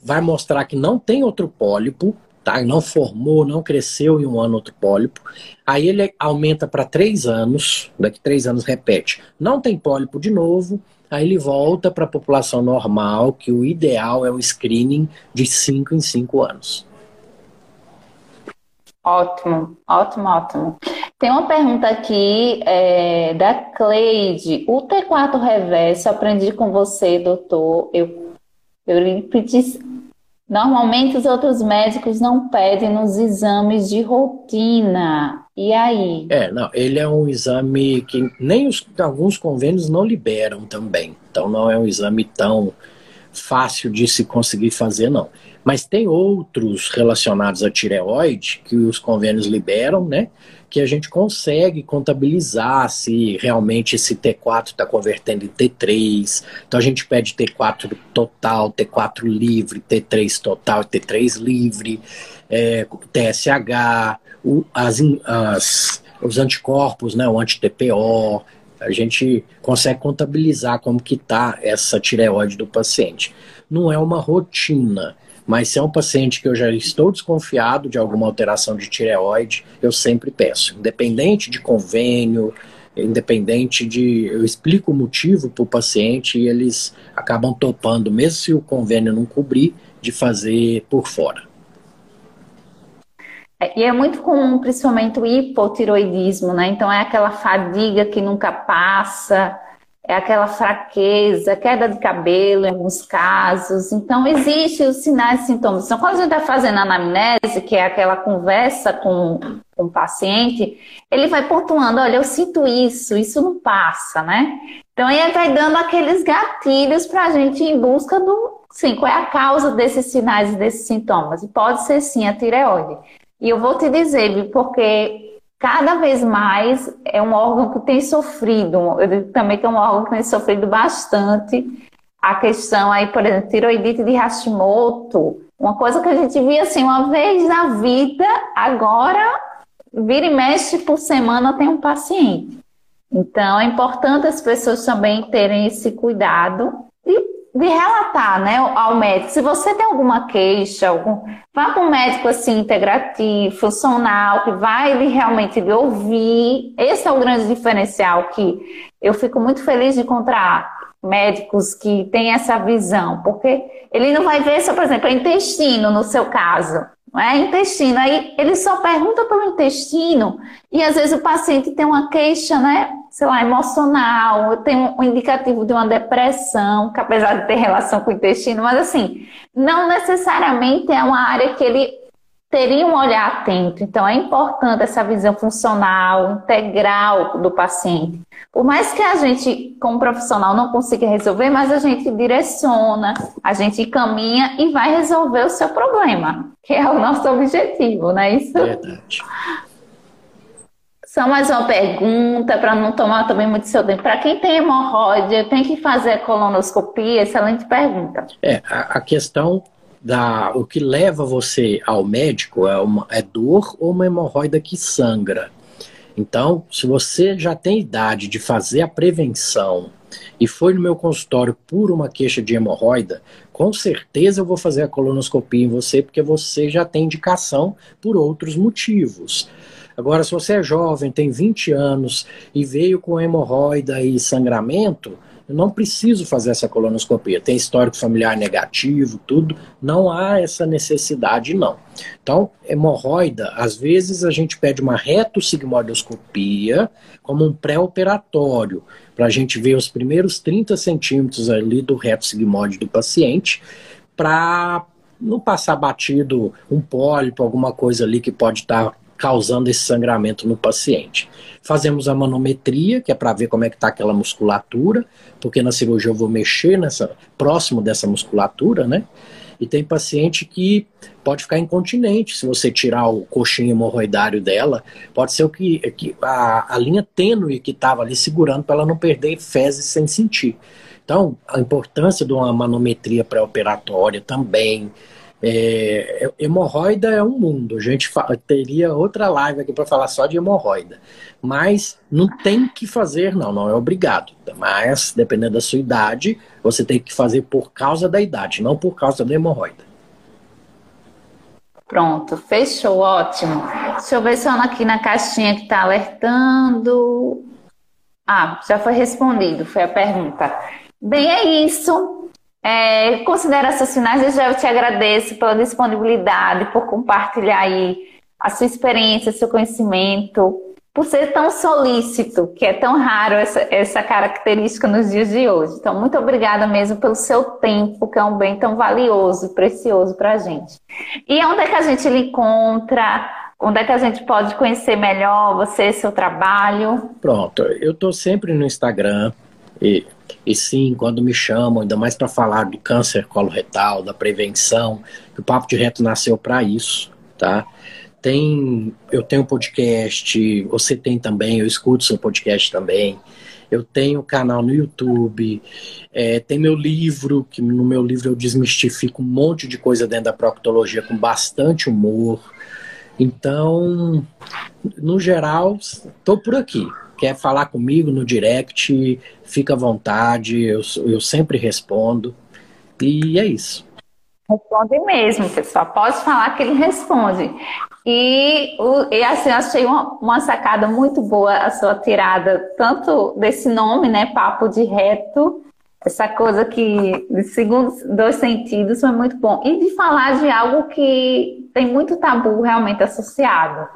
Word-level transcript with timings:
vai 0.00 0.20
mostrar 0.20 0.64
que 0.64 0.76
não 0.76 0.96
tem 0.96 1.24
outro 1.24 1.48
pólipo, 1.48 2.16
tá? 2.42 2.62
não 2.62 2.80
formou, 2.80 3.44
não 3.44 3.62
cresceu 3.62 4.20
em 4.20 4.26
um 4.26 4.40
ano 4.40 4.56
outro 4.56 4.74
pólipo. 4.80 5.20
Aí 5.66 5.88
ele 5.88 6.12
aumenta 6.18 6.66
para 6.66 6.84
três 6.84 7.26
anos, 7.26 7.90
daqui 7.98 8.20
três 8.20 8.46
anos 8.46 8.64
repete, 8.64 9.22
não 9.38 9.60
tem 9.60 9.78
pólipo 9.78 10.20
de 10.20 10.30
novo, 10.30 10.80
aí 11.10 11.24
ele 11.24 11.38
volta 11.38 11.90
para 11.90 12.04
a 12.04 12.08
população 12.08 12.62
normal, 12.62 13.32
que 13.32 13.52
o 13.52 13.64
ideal 13.64 14.26
é 14.26 14.30
o 14.30 14.40
screening 14.40 15.08
de 15.32 15.46
cinco 15.46 15.94
em 15.94 16.00
cinco 16.00 16.42
anos. 16.42 16.86
Ótimo, 19.04 19.76
ótimo, 19.88 20.28
ótimo. 20.28 20.76
Tem 21.18 21.30
uma 21.30 21.46
pergunta 21.46 21.88
aqui 21.88 22.62
é, 22.64 23.34
da 23.34 23.54
Cleide. 23.54 24.64
O 24.68 24.82
T4 24.82 25.40
reverso, 25.40 26.08
aprendi 26.08 26.52
com 26.52 26.70
você, 26.70 27.18
doutor. 27.18 27.90
Eu, 27.92 28.32
Eurípides 28.86 29.78
Normalmente 30.48 31.16
os 31.16 31.24
outros 31.24 31.62
médicos 31.62 32.20
não 32.20 32.48
pedem 32.48 32.92
nos 32.92 33.16
exames 33.16 33.88
de 33.88 34.02
rotina. 34.02 35.46
E 35.56 35.72
aí? 35.72 36.26
É, 36.28 36.50
não, 36.50 36.70
ele 36.74 36.98
é 36.98 37.08
um 37.08 37.28
exame 37.28 38.02
que 38.02 38.30
nem 38.38 38.66
os, 38.68 38.86
alguns 38.98 39.38
convênios 39.38 39.88
não 39.88 40.04
liberam 40.04 40.66
também. 40.66 41.16
Então 41.30 41.48
não 41.48 41.70
é 41.70 41.78
um 41.78 41.86
exame 41.86 42.24
tão 42.24 42.72
fácil 43.32 43.90
de 43.90 44.06
se 44.06 44.24
conseguir 44.24 44.70
fazer, 44.70 45.10
não. 45.10 45.28
Mas 45.64 45.86
tem 45.86 46.08
outros 46.08 46.90
relacionados 46.90 47.62
à 47.62 47.70
tireoide 47.70 48.62
que 48.64 48.76
os 48.76 48.98
convênios 48.98 49.46
liberam, 49.46 50.04
né? 50.04 50.28
Que 50.72 50.80
a 50.80 50.86
gente 50.86 51.10
consegue 51.10 51.82
contabilizar 51.82 52.88
se 52.88 53.36
realmente 53.36 53.94
esse 53.94 54.16
T4 54.16 54.68
está 54.68 54.86
convertendo 54.86 55.44
em 55.44 55.48
T3. 55.48 56.42
Então 56.66 56.80
a 56.80 56.82
gente 56.82 57.06
pede 57.06 57.34
T4 57.34 57.94
total, 58.14 58.72
T4 58.72 59.24
livre, 59.24 59.84
T3 59.86 60.40
total, 60.40 60.82
T3 60.82 61.36
livre, 61.38 62.00
é, 62.48 62.86
TSH, 63.12 64.18
o, 64.42 64.64
as, 64.72 64.98
as, 65.26 66.02
os 66.22 66.38
anticorpos, 66.38 67.14
né, 67.14 67.28
o 67.28 67.38
anti-TPO. 67.38 68.42
A 68.80 68.90
gente 68.90 69.44
consegue 69.60 70.00
contabilizar 70.00 70.80
como 70.80 71.02
que 71.02 71.16
está 71.16 71.58
essa 71.60 72.00
tireoide 72.00 72.56
do 72.56 72.66
paciente. 72.66 73.34
Não 73.70 73.92
é 73.92 73.98
uma 73.98 74.18
rotina, 74.18 75.14
mas 75.46 75.68
se 75.68 75.78
é 75.78 75.82
um 75.82 75.90
paciente 75.90 76.40
que 76.40 76.48
eu 76.48 76.54
já 76.54 76.70
estou 76.70 77.10
desconfiado 77.10 77.88
de 77.88 77.98
alguma 77.98 78.26
alteração 78.26 78.76
de 78.76 78.88
tireoide, 78.88 79.64
eu 79.80 79.90
sempre 79.90 80.30
peço, 80.30 80.76
independente 80.78 81.50
de 81.50 81.60
convênio, 81.60 82.54
independente 82.96 83.86
de. 83.86 84.26
Eu 84.26 84.44
explico 84.44 84.92
o 84.92 84.94
motivo 84.94 85.50
para 85.50 85.62
o 85.62 85.66
paciente 85.66 86.38
e 86.38 86.48
eles 86.48 86.94
acabam 87.16 87.54
topando, 87.54 88.10
mesmo 88.10 88.38
se 88.38 88.54
o 88.54 88.60
convênio 88.60 89.12
não 89.12 89.24
cobrir, 89.24 89.74
de 90.00 90.12
fazer 90.12 90.84
por 90.88 91.08
fora. 91.08 91.42
É, 93.58 93.78
e 93.78 93.84
é 93.84 93.92
muito 93.92 94.20
comum, 94.22 94.58
principalmente 94.58 95.18
o 95.20 95.26
hipotiroidismo, 95.26 96.52
né? 96.52 96.68
Então 96.68 96.92
é 96.92 97.00
aquela 97.00 97.30
fadiga 97.30 98.04
que 98.04 98.20
nunca 98.20 98.50
passa, 98.50 99.58
é 100.12 100.16
aquela 100.16 100.46
fraqueza, 100.46 101.56
queda 101.56 101.88
de 101.88 101.98
cabelo 101.98 102.66
em 102.66 102.70
alguns 102.70 103.02
casos. 103.02 103.92
Então, 103.92 104.26
existem 104.26 104.86
os 104.88 104.96
sinais 104.98 105.42
e 105.42 105.46
sintomas. 105.46 105.86
Então, 105.86 105.98
quando 105.98 106.14
a 106.14 106.16
gente 106.16 106.32
está 106.32 106.40
fazendo 106.40 106.78
anamnese, 106.78 107.62
que 107.66 107.74
é 107.74 107.86
aquela 107.86 108.16
conversa 108.16 108.92
com, 108.92 109.40
com 109.74 109.84
o 109.84 109.90
paciente, 109.90 110.78
ele 111.10 111.26
vai 111.28 111.48
pontuando: 111.48 112.00
olha, 112.00 112.16
eu 112.16 112.24
sinto 112.24 112.66
isso, 112.66 113.16
isso 113.16 113.40
não 113.40 113.58
passa, 113.58 114.22
né? 114.22 114.60
Então, 114.92 115.08
aí 115.08 115.32
vai 115.32 115.52
dando 115.54 115.76
aqueles 115.76 116.22
gatilhos 116.22 117.06
para 117.06 117.24
a 117.24 117.30
gente 117.30 117.62
ir 117.62 117.70
em 117.70 117.80
busca 117.80 118.20
do, 118.20 118.60
sim, 118.70 118.94
qual 118.96 119.10
é 119.10 119.16
a 119.16 119.26
causa 119.26 119.70
desses 119.70 120.06
sinais 120.06 120.52
e 120.52 120.56
desses 120.56 120.86
sintomas. 120.86 121.42
E 121.42 121.48
pode 121.48 121.84
ser, 121.84 122.00
sim, 122.00 122.28
a 122.28 122.34
tireoide. 122.34 122.98
E 123.40 123.48
eu 123.48 123.58
vou 123.58 123.78
te 123.78 123.88
dizer, 123.88 124.50
porque 124.50 125.31
cada 125.62 125.94
vez 125.94 126.24
mais 126.24 126.92
é 127.04 127.22
um 127.22 127.32
órgão 127.32 127.70
que 127.70 127.86
tem 127.86 128.00
sofrido, 128.00 129.00
eu 129.00 129.06
digo 129.06 129.32
também 129.32 129.56
que 129.56 129.64
é 129.64 129.68
um 129.68 129.76
órgão 129.76 130.04
que 130.04 130.10
tem 130.10 130.22
sofrido 130.24 130.66
bastante 130.66 131.64
a 132.20 132.34
questão 132.34 132.90
aí, 132.90 133.06
por 133.06 133.24
exemplo, 133.24 133.48
tiroidite 133.48 134.02
de 134.02 134.16
Hashimoto, 134.16 135.40
uma 135.56 135.76
coisa 135.76 136.02
que 136.02 136.08
a 136.08 136.16
gente 136.16 136.38
via 136.40 136.62
assim 136.62 136.82
uma 136.82 137.08
vez 137.08 137.46
na 137.46 137.74
vida, 137.74 138.26
agora 138.56 139.40
vira 139.94 140.26
e 140.26 140.34
mexe 140.34 140.78
por 140.78 140.98
semana 140.98 141.56
tem 141.56 141.68
um 141.68 141.80
paciente. 141.80 142.58
Então 143.10 143.60
é 143.60 143.64
importante 143.64 144.26
as 144.26 144.40
pessoas 144.40 144.84
também 144.84 145.30
terem 145.30 145.68
esse 145.68 145.92
cuidado 145.92 146.72
e 147.06 147.31
de 147.54 147.66
relatar 147.66 148.40
né, 148.40 148.56
ao 148.56 148.96
médico. 148.96 149.30
Se 149.30 149.42
você 149.42 149.74
tem 149.74 149.84
alguma 149.84 150.26
queixa, 150.26 150.88
algum, 150.88 151.22
vá 151.54 151.70
para 151.70 151.82
um 151.82 151.90
médico 151.90 152.28
assim, 152.28 152.60
integrativo, 152.60 153.56
funcional, 153.56 154.44
que 154.44 154.52
vai 154.52 154.92
ele 154.92 155.08
realmente 155.08 155.60
lhe 155.60 155.72
ouvir. 155.72 156.74
Esse 156.78 157.06
é 157.06 157.12
o 157.12 157.20
grande 157.20 157.46
diferencial 157.48 158.28
que 158.28 158.88
eu 159.00 159.12
fico 159.12 159.38
muito 159.38 159.62
feliz 159.64 159.94
de 159.94 160.00
encontrar 160.00 160.80
médicos 161.02 161.74
que 161.74 162.04
têm 162.12 162.32
essa 162.32 162.58
visão, 162.58 163.22
porque 163.22 163.62
ele 163.92 164.12
não 164.12 164.24
vai 164.24 164.40
ver 164.40 164.60
só, 164.60 164.72
por 164.72 164.84
exemplo, 164.84 165.08
intestino 165.08 165.90
no 165.90 166.04
seu 166.04 166.26
caso 166.26 166.86
não 167.12 167.20
é? 167.20 167.36
Intestino. 167.38 167.98
Aí 167.98 168.34
ele 168.38 168.56
só 168.56 168.78
pergunta 168.78 169.24
pelo 169.26 169.44
intestino 169.44 170.40
e 170.70 170.82
às 170.82 170.94
vezes 170.94 171.12
o 171.12 171.22
paciente 171.22 171.70
tem 171.72 171.84
uma 171.84 172.08
queixa, 172.08 172.58
né? 172.58 172.90
Sei 173.10 173.26
lá, 173.26 173.42
emocional, 173.42 174.56
tem 174.58 174.76
um 174.76 175.02
indicativo 175.02 175.66
de 175.66 175.72
uma 175.74 175.86
depressão, 175.86 176.92
que 176.92 177.00
apesar 177.00 177.40
de 177.40 177.46
ter 177.46 177.56
relação 177.56 178.00
com 178.00 178.10
o 178.10 178.14
intestino, 178.14 178.62
mas 178.62 178.78
assim, 178.78 179.28
não 179.54 179.86
necessariamente 179.86 180.90
é 180.90 181.02
uma 181.02 181.28
área 181.28 181.54
que 181.54 181.62
ele 181.62 182.01
teria 182.52 182.86
um 182.86 182.94
olhar 182.94 183.26
atento. 183.28 183.82
Então, 183.82 184.06
é 184.06 184.14
importante 184.14 184.82
essa 184.82 185.02
visão 185.02 185.32
funcional, 185.34 186.32
integral 186.32 187.38
do 187.38 187.50
paciente. 187.50 188.20
Por 188.52 188.62
mais 188.62 188.92
que 188.92 189.00
a 189.00 189.16
gente, 189.16 189.74
como 189.80 189.98
profissional, 189.98 190.54
não 190.54 190.70
consiga 190.70 191.08
resolver, 191.08 191.48
mas 191.48 191.72
a 191.72 191.78
gente 191.78 192.10
direciona, 192.10 193.14
a 193.42 193.54
gente 193.54 193.86
caminha 193.86 194.56
e 194.58 194.70
vai 194.70 194.94
resolver 194.94 195.46
o 195.46 195.48
seu 195.48 195.70
problema, 195.70 196.50
que 196.62 196.74
é 196.74 196.86
o 196.86 196.98
nosso 196.98 197.26
objetivo, 197.26 198.12
não 198.12 198.20
é 198.20 198.34
isso? 198.34 198.52
Verdade. 198.52 199.22
Só 201.06 201.26
mais 201.26 201.48
uma 201.48 201.64
pergunta, 201.64 202.58
para 202.58 202.74
não 202.74 202.92
tomar 202.92 203.26
também 203.26 203.46
muito 203.46 203.66
seu 203.68 203.84
tempo. 203.84 204.02
Para 204.02 204.18
quem 204.18 204.38
tem 204.40 204.58
hemorroide, 204.58 205.44
tem 205.44 205.62
que 205.62 205.76
fazer 205.78 206.18
colonoscopia? 206.20 207.22
Excelente 207.22 207.64
pergunta. 207.66 208.26
É, 208.42 208.62
a, 208.68 208.98
a 208.98 209.00
questão 209.00 209.62
da 210.02 210.52
o 210.54 210.64
que 210.64 210.80
leva 210.80 211.24
você 211.24 211.80
ao 211.86 212.04
médico 212.04 212.66
é, 212.66 212.78
uma, 212.78 213.06
é 213.10 213.22
dor 213.22 213.76
ou 213.78 213.92
uma 213.92 214.06
hemorroida 214.06 214.60
que 214.60 214.76
sangra. 214.76 215.50
Então, 216.16 216.64
se 216.70 216.86
você 216.86 217.38
já 217.38 217.54
tem 217.54 217.80
idade 217.80 218.28
de 218.28 218.38
fazer 218.38 218.82
a 218.82 218.88
prevenção 218.88 219.90
e 220.38 220.46
foi 220.46 220.74
no 220.74 220.80
meu 220.80 220.94
consultório 220.94 221.56
por 221.66 221.90
uma 221.90 222.08
queixa 222.08 222.42
de 222.42 222.54
hemorroida, 222.54 223.22
com 223.52 223.72
certeza 223.72 224.40
eu 224.40 224.44
vou 224.44 224.56
fazer 224.56 224.82
a 224.82 224.88
colonoscopia 224.88 225.64
em 225.64 225.68
você, 225.68 226.02
porque 226.02 226.20
você 226.20 226.68
já 226.68 226.84
tem 226.84 227.04
indicação 227.04 227.76
por 228.00 228.16
outros 228.16 228.56
motivos. 228.56 229.48
Agora, 229.96 230.24
se 230.24 230.32
você 230.32 230.54
é 230.54 230.62
jovem, 230.62 231.12
tem 231.12 231.30
20 231.30 231.72
anos 231.72 232.26
e 232.54 232.64
veio 232.64 232.98
com 232.98 233.20
hemorroida 233.20 234.02
e 234.02 234.18
sangramento, 234.18 235.18
eu 235.48 235.54
não 235.54 235.70
preciso 235.70 236.24
fazer 236.24 236.50
essa 236.50 236.68
colonoscopia. 236.68 237.40
Tem 237.40 237.56
histórico 237.56 237.96
familiar 237.96 238.36
negativo, 238.36 239.18
tudo. 239.26 239.56
Não 239.80 240.10
há 240.10 240.40
essa 240.40 240.64
necessidade, 240.64 241.54
não. 241.54 241.76
Então, 242.22 242.50
hemorroida, 242.64 243.52
às 243.56 243.76
vezes 243.76 244.24
a 244.24 244.30
gente 244.30 244.58
pede 244.58 244.80
uma 244.80 244.96
retossigmoidoscopia 244.96 246.90
como 247.22 247.44
um 247.44 247.52
pré-operatório, 247.52 248.82
para 249.14 249.26
a 249.26 249.30
gente 249.30 249.60
ver 249.60 249.76
os 249.76 249.88
primeiros 249.88 250.38
30 250.38 250.76
centímetros 250.76 251.50
ali 251.50 251.82
do 251.82 251.96
reto 251.96 252.24
sigmoide 252.24 252.78
do 252.78 252.88
paciente, 252.88 253.62
para 254.16 254.86
não 255.20 255.38
passar 255.38 255.76
batido 255.76 256.52
um 256.70 256.80
pólipo, 256.80 257.42
alguma 257.42 257.72
coisa 257.72 258.04
ali 258.04 258.20
que 258.20 258.32
pode 258.32 258.60
estar 258.60 258.90
tá 258.90 258.96
causando 259.22 259.70
esse 259.70 259.78
sangramento 259.78 260.48
no 260.48 260.56
paciente. 260.56 261.30
Fazemos 261.62 262.08
a 262.08 262.14
manometria, 262.14 263.00
que 263.00 263.12
é 263.12 263.14
para 263.14 263.32
ver 263.32 263.46
como 263.46 263.62
é 263.62 263.70
que 263.70 263.76
está 263.76 263.86
aquela 263.86 264.12
musculatura, 264.12 265.06
porque 265.40 265.62
na 265.62 265.70
cirurgia 265.70 266.10
eu 266.10 266.14
vou 266.14 266.28
mexer 266.28 266.76
nessa 266.76 267.12
próximo 267.38 267.80
dessa 267.80 268.04
musculatura, 268.04 268.84
né? 268.84 269.04
E 269.60 269.66
tem 269.68 269.84
paciente 269.84 270.44
que 270.44 270.88
pode 271.22 271.44
ficar 271.44 271.56
incontinente 271.56 272.36
se 272.36 272.44
você 272.44 272.68
tirar 272.68 273.06
o 273.06 273.20
coxinho 273.26 273.70
hemorroidário 273.70 274.40
dela. 274.40 274.82
Pode 275.14 275.32
ser 275.32 275.44
o 275.44 275.48
que, 275.48 275.78
que 275.92 276.16
a, 276.20 276.74
a 276.74 276.76
linha 276.76 277.06
tênue 277.14 277.60
que 277.60 277.70
estava 277.70 278.02
ali 278.02 278.16
segurando 278.16 278.64
para 278.64 278.74
ela 278.74 278.86
não 278.86 278.96
perder 278.96 279.38
fezes 279.38 279.84
sem 279.84 280.04
sentir. 280.08 280.56
Então, 281.04 281.36
a 281.46 281.60
importância 281.60 282.26
de 282.26 282.32
uma 282.32 282.52
manometria 282.52 283.22
pré-operatória 283.22 284.20
também, 284.20 284.90
é, 285.42 286.30
hemorroida 286.38 287.10
é 287.10 287.22
um 287.22 287.38
mundo. 287.38 287.76
A 287.76 287.80
gente 287.80 288.10
teria 288.46 288.94
outra 288.94 289.28
live 289.28 289.60
aqui 289.60 289.72
para 289.72 289.84
falar 289.84 290.06
só 290.06 290.26
de 290.26 290.36
hemorroida. 290.36 291.00
Mas 291.40 291.98
não 292.10 292.28
tem 292.28 292.68
que 292.68 292.86
fazer, 292.86 293.34
não, 293.34 293.52
não 293.52 293.68
é 293.68 293.74
obrigado. 293.74 294.32
Mas, 294.56 295.12
dependendo 295.14 295.54
da 295.54 295.60
sua 295.60 295.80
idade, 295.80 296.38
você 296.62 296.84
tem 296.84 297.00
que 297.00 297.12
fazer 297.12 297.42
por 297.42 297.72
causa 297.72 298.08
da 298.08 298.20
idade, 298.20 298.62
não 298.62 298.76
por 298.76 298.94
causa 298.94 299.24
da 299.24 299.34
hemorroida. 299.34 299.92
Pronto, 301.88 302.36
fechou, 302.36 303.00
ótimo. 303.00 303.64
Deixa 303.98 304.14
eu 304.14 304.22
ver 304.22 304.36
se 304.36 304.48
aqui 304.48 304.84
na 304.84 305.00
caixinha 305.00 305.56
que 305.56 305.62
está 305.62 305.82
alertando. 305.82 307.44
Ah, 308.26 308.60
já 308.66 308.78
foi 308.78 308.92
respondido, 308.92 309.66
foi 309.66 309.82
a 309.82 309.88
pergunta. 309.88 310.58
Bem, 311.00 311.28
é 311.28 311.64
isso. 311.66 312.21
É, 312.62 313.18
considerações 313.24 313.92
finais, 313.92 314.38
eu 314.38 314.54
te 314.54 314.66
agradeço 314.66 315.34
pela 315.36 315.54
disponibilidade, 315.54 316.66
por 316.66 316.86
compartilhar 316.86 317.58
aí 317.58 317.96
a 318.38 318.50
sua 318.50 318.66
experiência, 318.66 319.32
seu 319.32 319.48
conhecimento, 319.48 320.72
por 320.94 321.06
ser 321.06 321.32
tão 321.32 321.50
solícito, 321.50 322.48
que 322.48 322.66
é 322.66 322.72
tão 322.74 322.98
raro 322.98 323.34
essa, 323.34 323.66
essa 323.70 324.02
característica 324.02 324.86
nos 324.86 325.10
dias 325.10 325.30
de 325.30 325.48
hoje. 325.48 325.76
Então, 325.80 325.98
muito 325.98 326.18
obrigada 326.18 326.66
mesmo 326.66 326.98
pelo 326.98 327.14
seu 327.14 327.42
tempo, 327.42 328.08
que 328.08 328.18
é 328.18 328.24
um 328.24 328.36
bem 328.36 328.58
tão 328.58 328.76
valioso 328.76 329.54
precioso 329.54 330.14
para 330.16 330.32
a 330.32 330.38
gente. 330.38 330.78
E 331.26 331.42
onde 331.44 331.62
é 331.62 331.66
que 331.66 331.74
a 331.74 331.82
gente 331.82 332.08
lhe 332.08 332.28
encontra? 332.28 333.26
Onde 333.58 333.80
é 333.80 333.84
que 333.84 333.92
a 333.92 333.98
gente 333.98 334.22
pode 334.24 334.54
conhecer 334.56 334.96
melhor 334.96 335.56
você, 335.56 335.92
seu 335.92 336.12
trabalho? 336.12 337.10
Pronto, 337.20 337.62
eu 337.62 337.92
estou 337.92 338.12
sempre 338.12 338.52
no 338.52 338.66
Instagram, 338.66 339.32
e, 339.82 340.06
e 340.46 340.54
sim, 340.54 340.94
quando 340.96 341.20
me 341.20 341.34
chamam, 341.34 341.82
ainda 341.82 341.96
mais 341.96 342.14
para 342.14 342.28
falar 342.28 342.64
do 342.70 342.78
câncer 342.78 343.26
coloretal, 343.26 344.00
da 344.00 344.14
prevenção, 344.14 345.02
o 345.36 345.42
Papo 345.42 345.66
de 345.66 345.74
Reto 345.74 346.04
nasceu 346.04 346.38
para 346.38 346.62
isso, 346.62 347.10
tá? 347.36 347.66
Tem, 348.20 348.94
eu 349.10 349.24
tenho 349.24 349.44
podcast, 349.44 350.62
você 350.64 350.94
tem 350.94 351.18
também, 351.18 351.58
eu 351.58 351.66
escuto 351.66 352.04
seu 352.04 352.16
podcast 352.16 352.70
também. 352.70 353.18
Eu 353.68 353.82
tenho 353.82 354.22
canal 354.22 354.62
no 354.62 354.72
YouTube, 354.72 355.60
é, 356.12 356.38
tem 356.38 356.58
meu 356.58 356.74
livro, 356.74 357.44
que 357.50 357.60
no 357.60 357.82
meu 357.82 358.04
livro 358.04 358.28
eu 358.28 358.36
desmistifico 358.36 359.22
um 359.22 359.24
monte 359.24 359.66
de 359.66 359.78
coisa 359.78 360.06
dentro 360.06 360.26
da 360.26 360.32
proctologia 360.32 361.02
com 361.02 361.16
bastante 361.16 361.88
humor. 361.88 362.52
Então, 363.18 364.24
no 364.98 365.18
geral, 365.18 365.78
estou 365.80 366.38
por 366.38 366.54
aqui 366.54 366.86
quer 367.22 367.36
falar 367.36 367.66
comigo 367.66 368.10
no 368.10 368.24
direct, 368.24 369.20
fica 369.44 369.74
à 369.74 369.76
vontade, 369.76 370.60
eu, 370.60 370.80
eu 371.06 371.20
sempre 371.20 371.56
respondo. 371.56 372.34
E 373.00 373.38
é 373.38 373.46
isso. 373.46 373.86
Responde 374.50 374.98
mesmo, 375.06 375.48
pessoal. 375.48 375.86
Pode 375.86 376.16
falar 376.24 376.56
que 376.56 376.64
ele 376.64 376.72
responde. 376.72 377.48
E, 378.04 378.76
e 379.12 379.22
assim, 379.22 379.50
achei 379.50 379.86
uma, 379.86 380.14
uma, 380.14 380.40
sacada 380.40 380.88
muito 380.88 381.22
boa 381.22 381.58
a 381.58 381.70
sua 381.70 381.94
tirada, 381.94 382.58
tanto 382.76 383.34
desse 383.38 383.68
nome, 383.68 384.08
né, 384.08 384.26
papo 384.34 384.66
de 384.66 384.82
reto, 384.82 385.64
essa 386.04 386.26
coisa 386.26 386.64
que, 386.64 387.24
segundo 387.54 387.94
dois 388.16 388.34
sentidos, 388.34 389.00
foi 389.00 389.12
muito 389.12 389.36
bom. 389.36 389.62
E 389.64 389.78
de 389.78 389.94
falar 389.94 390.40
de 390.40 390.50
algo 390.50 390.88
que 390.88 391.70
tem 391.72 391.86
muito 391.86 392.16
tabu 392.16 392.62
realmente 392.62 393.00
associado. 393.00 393.88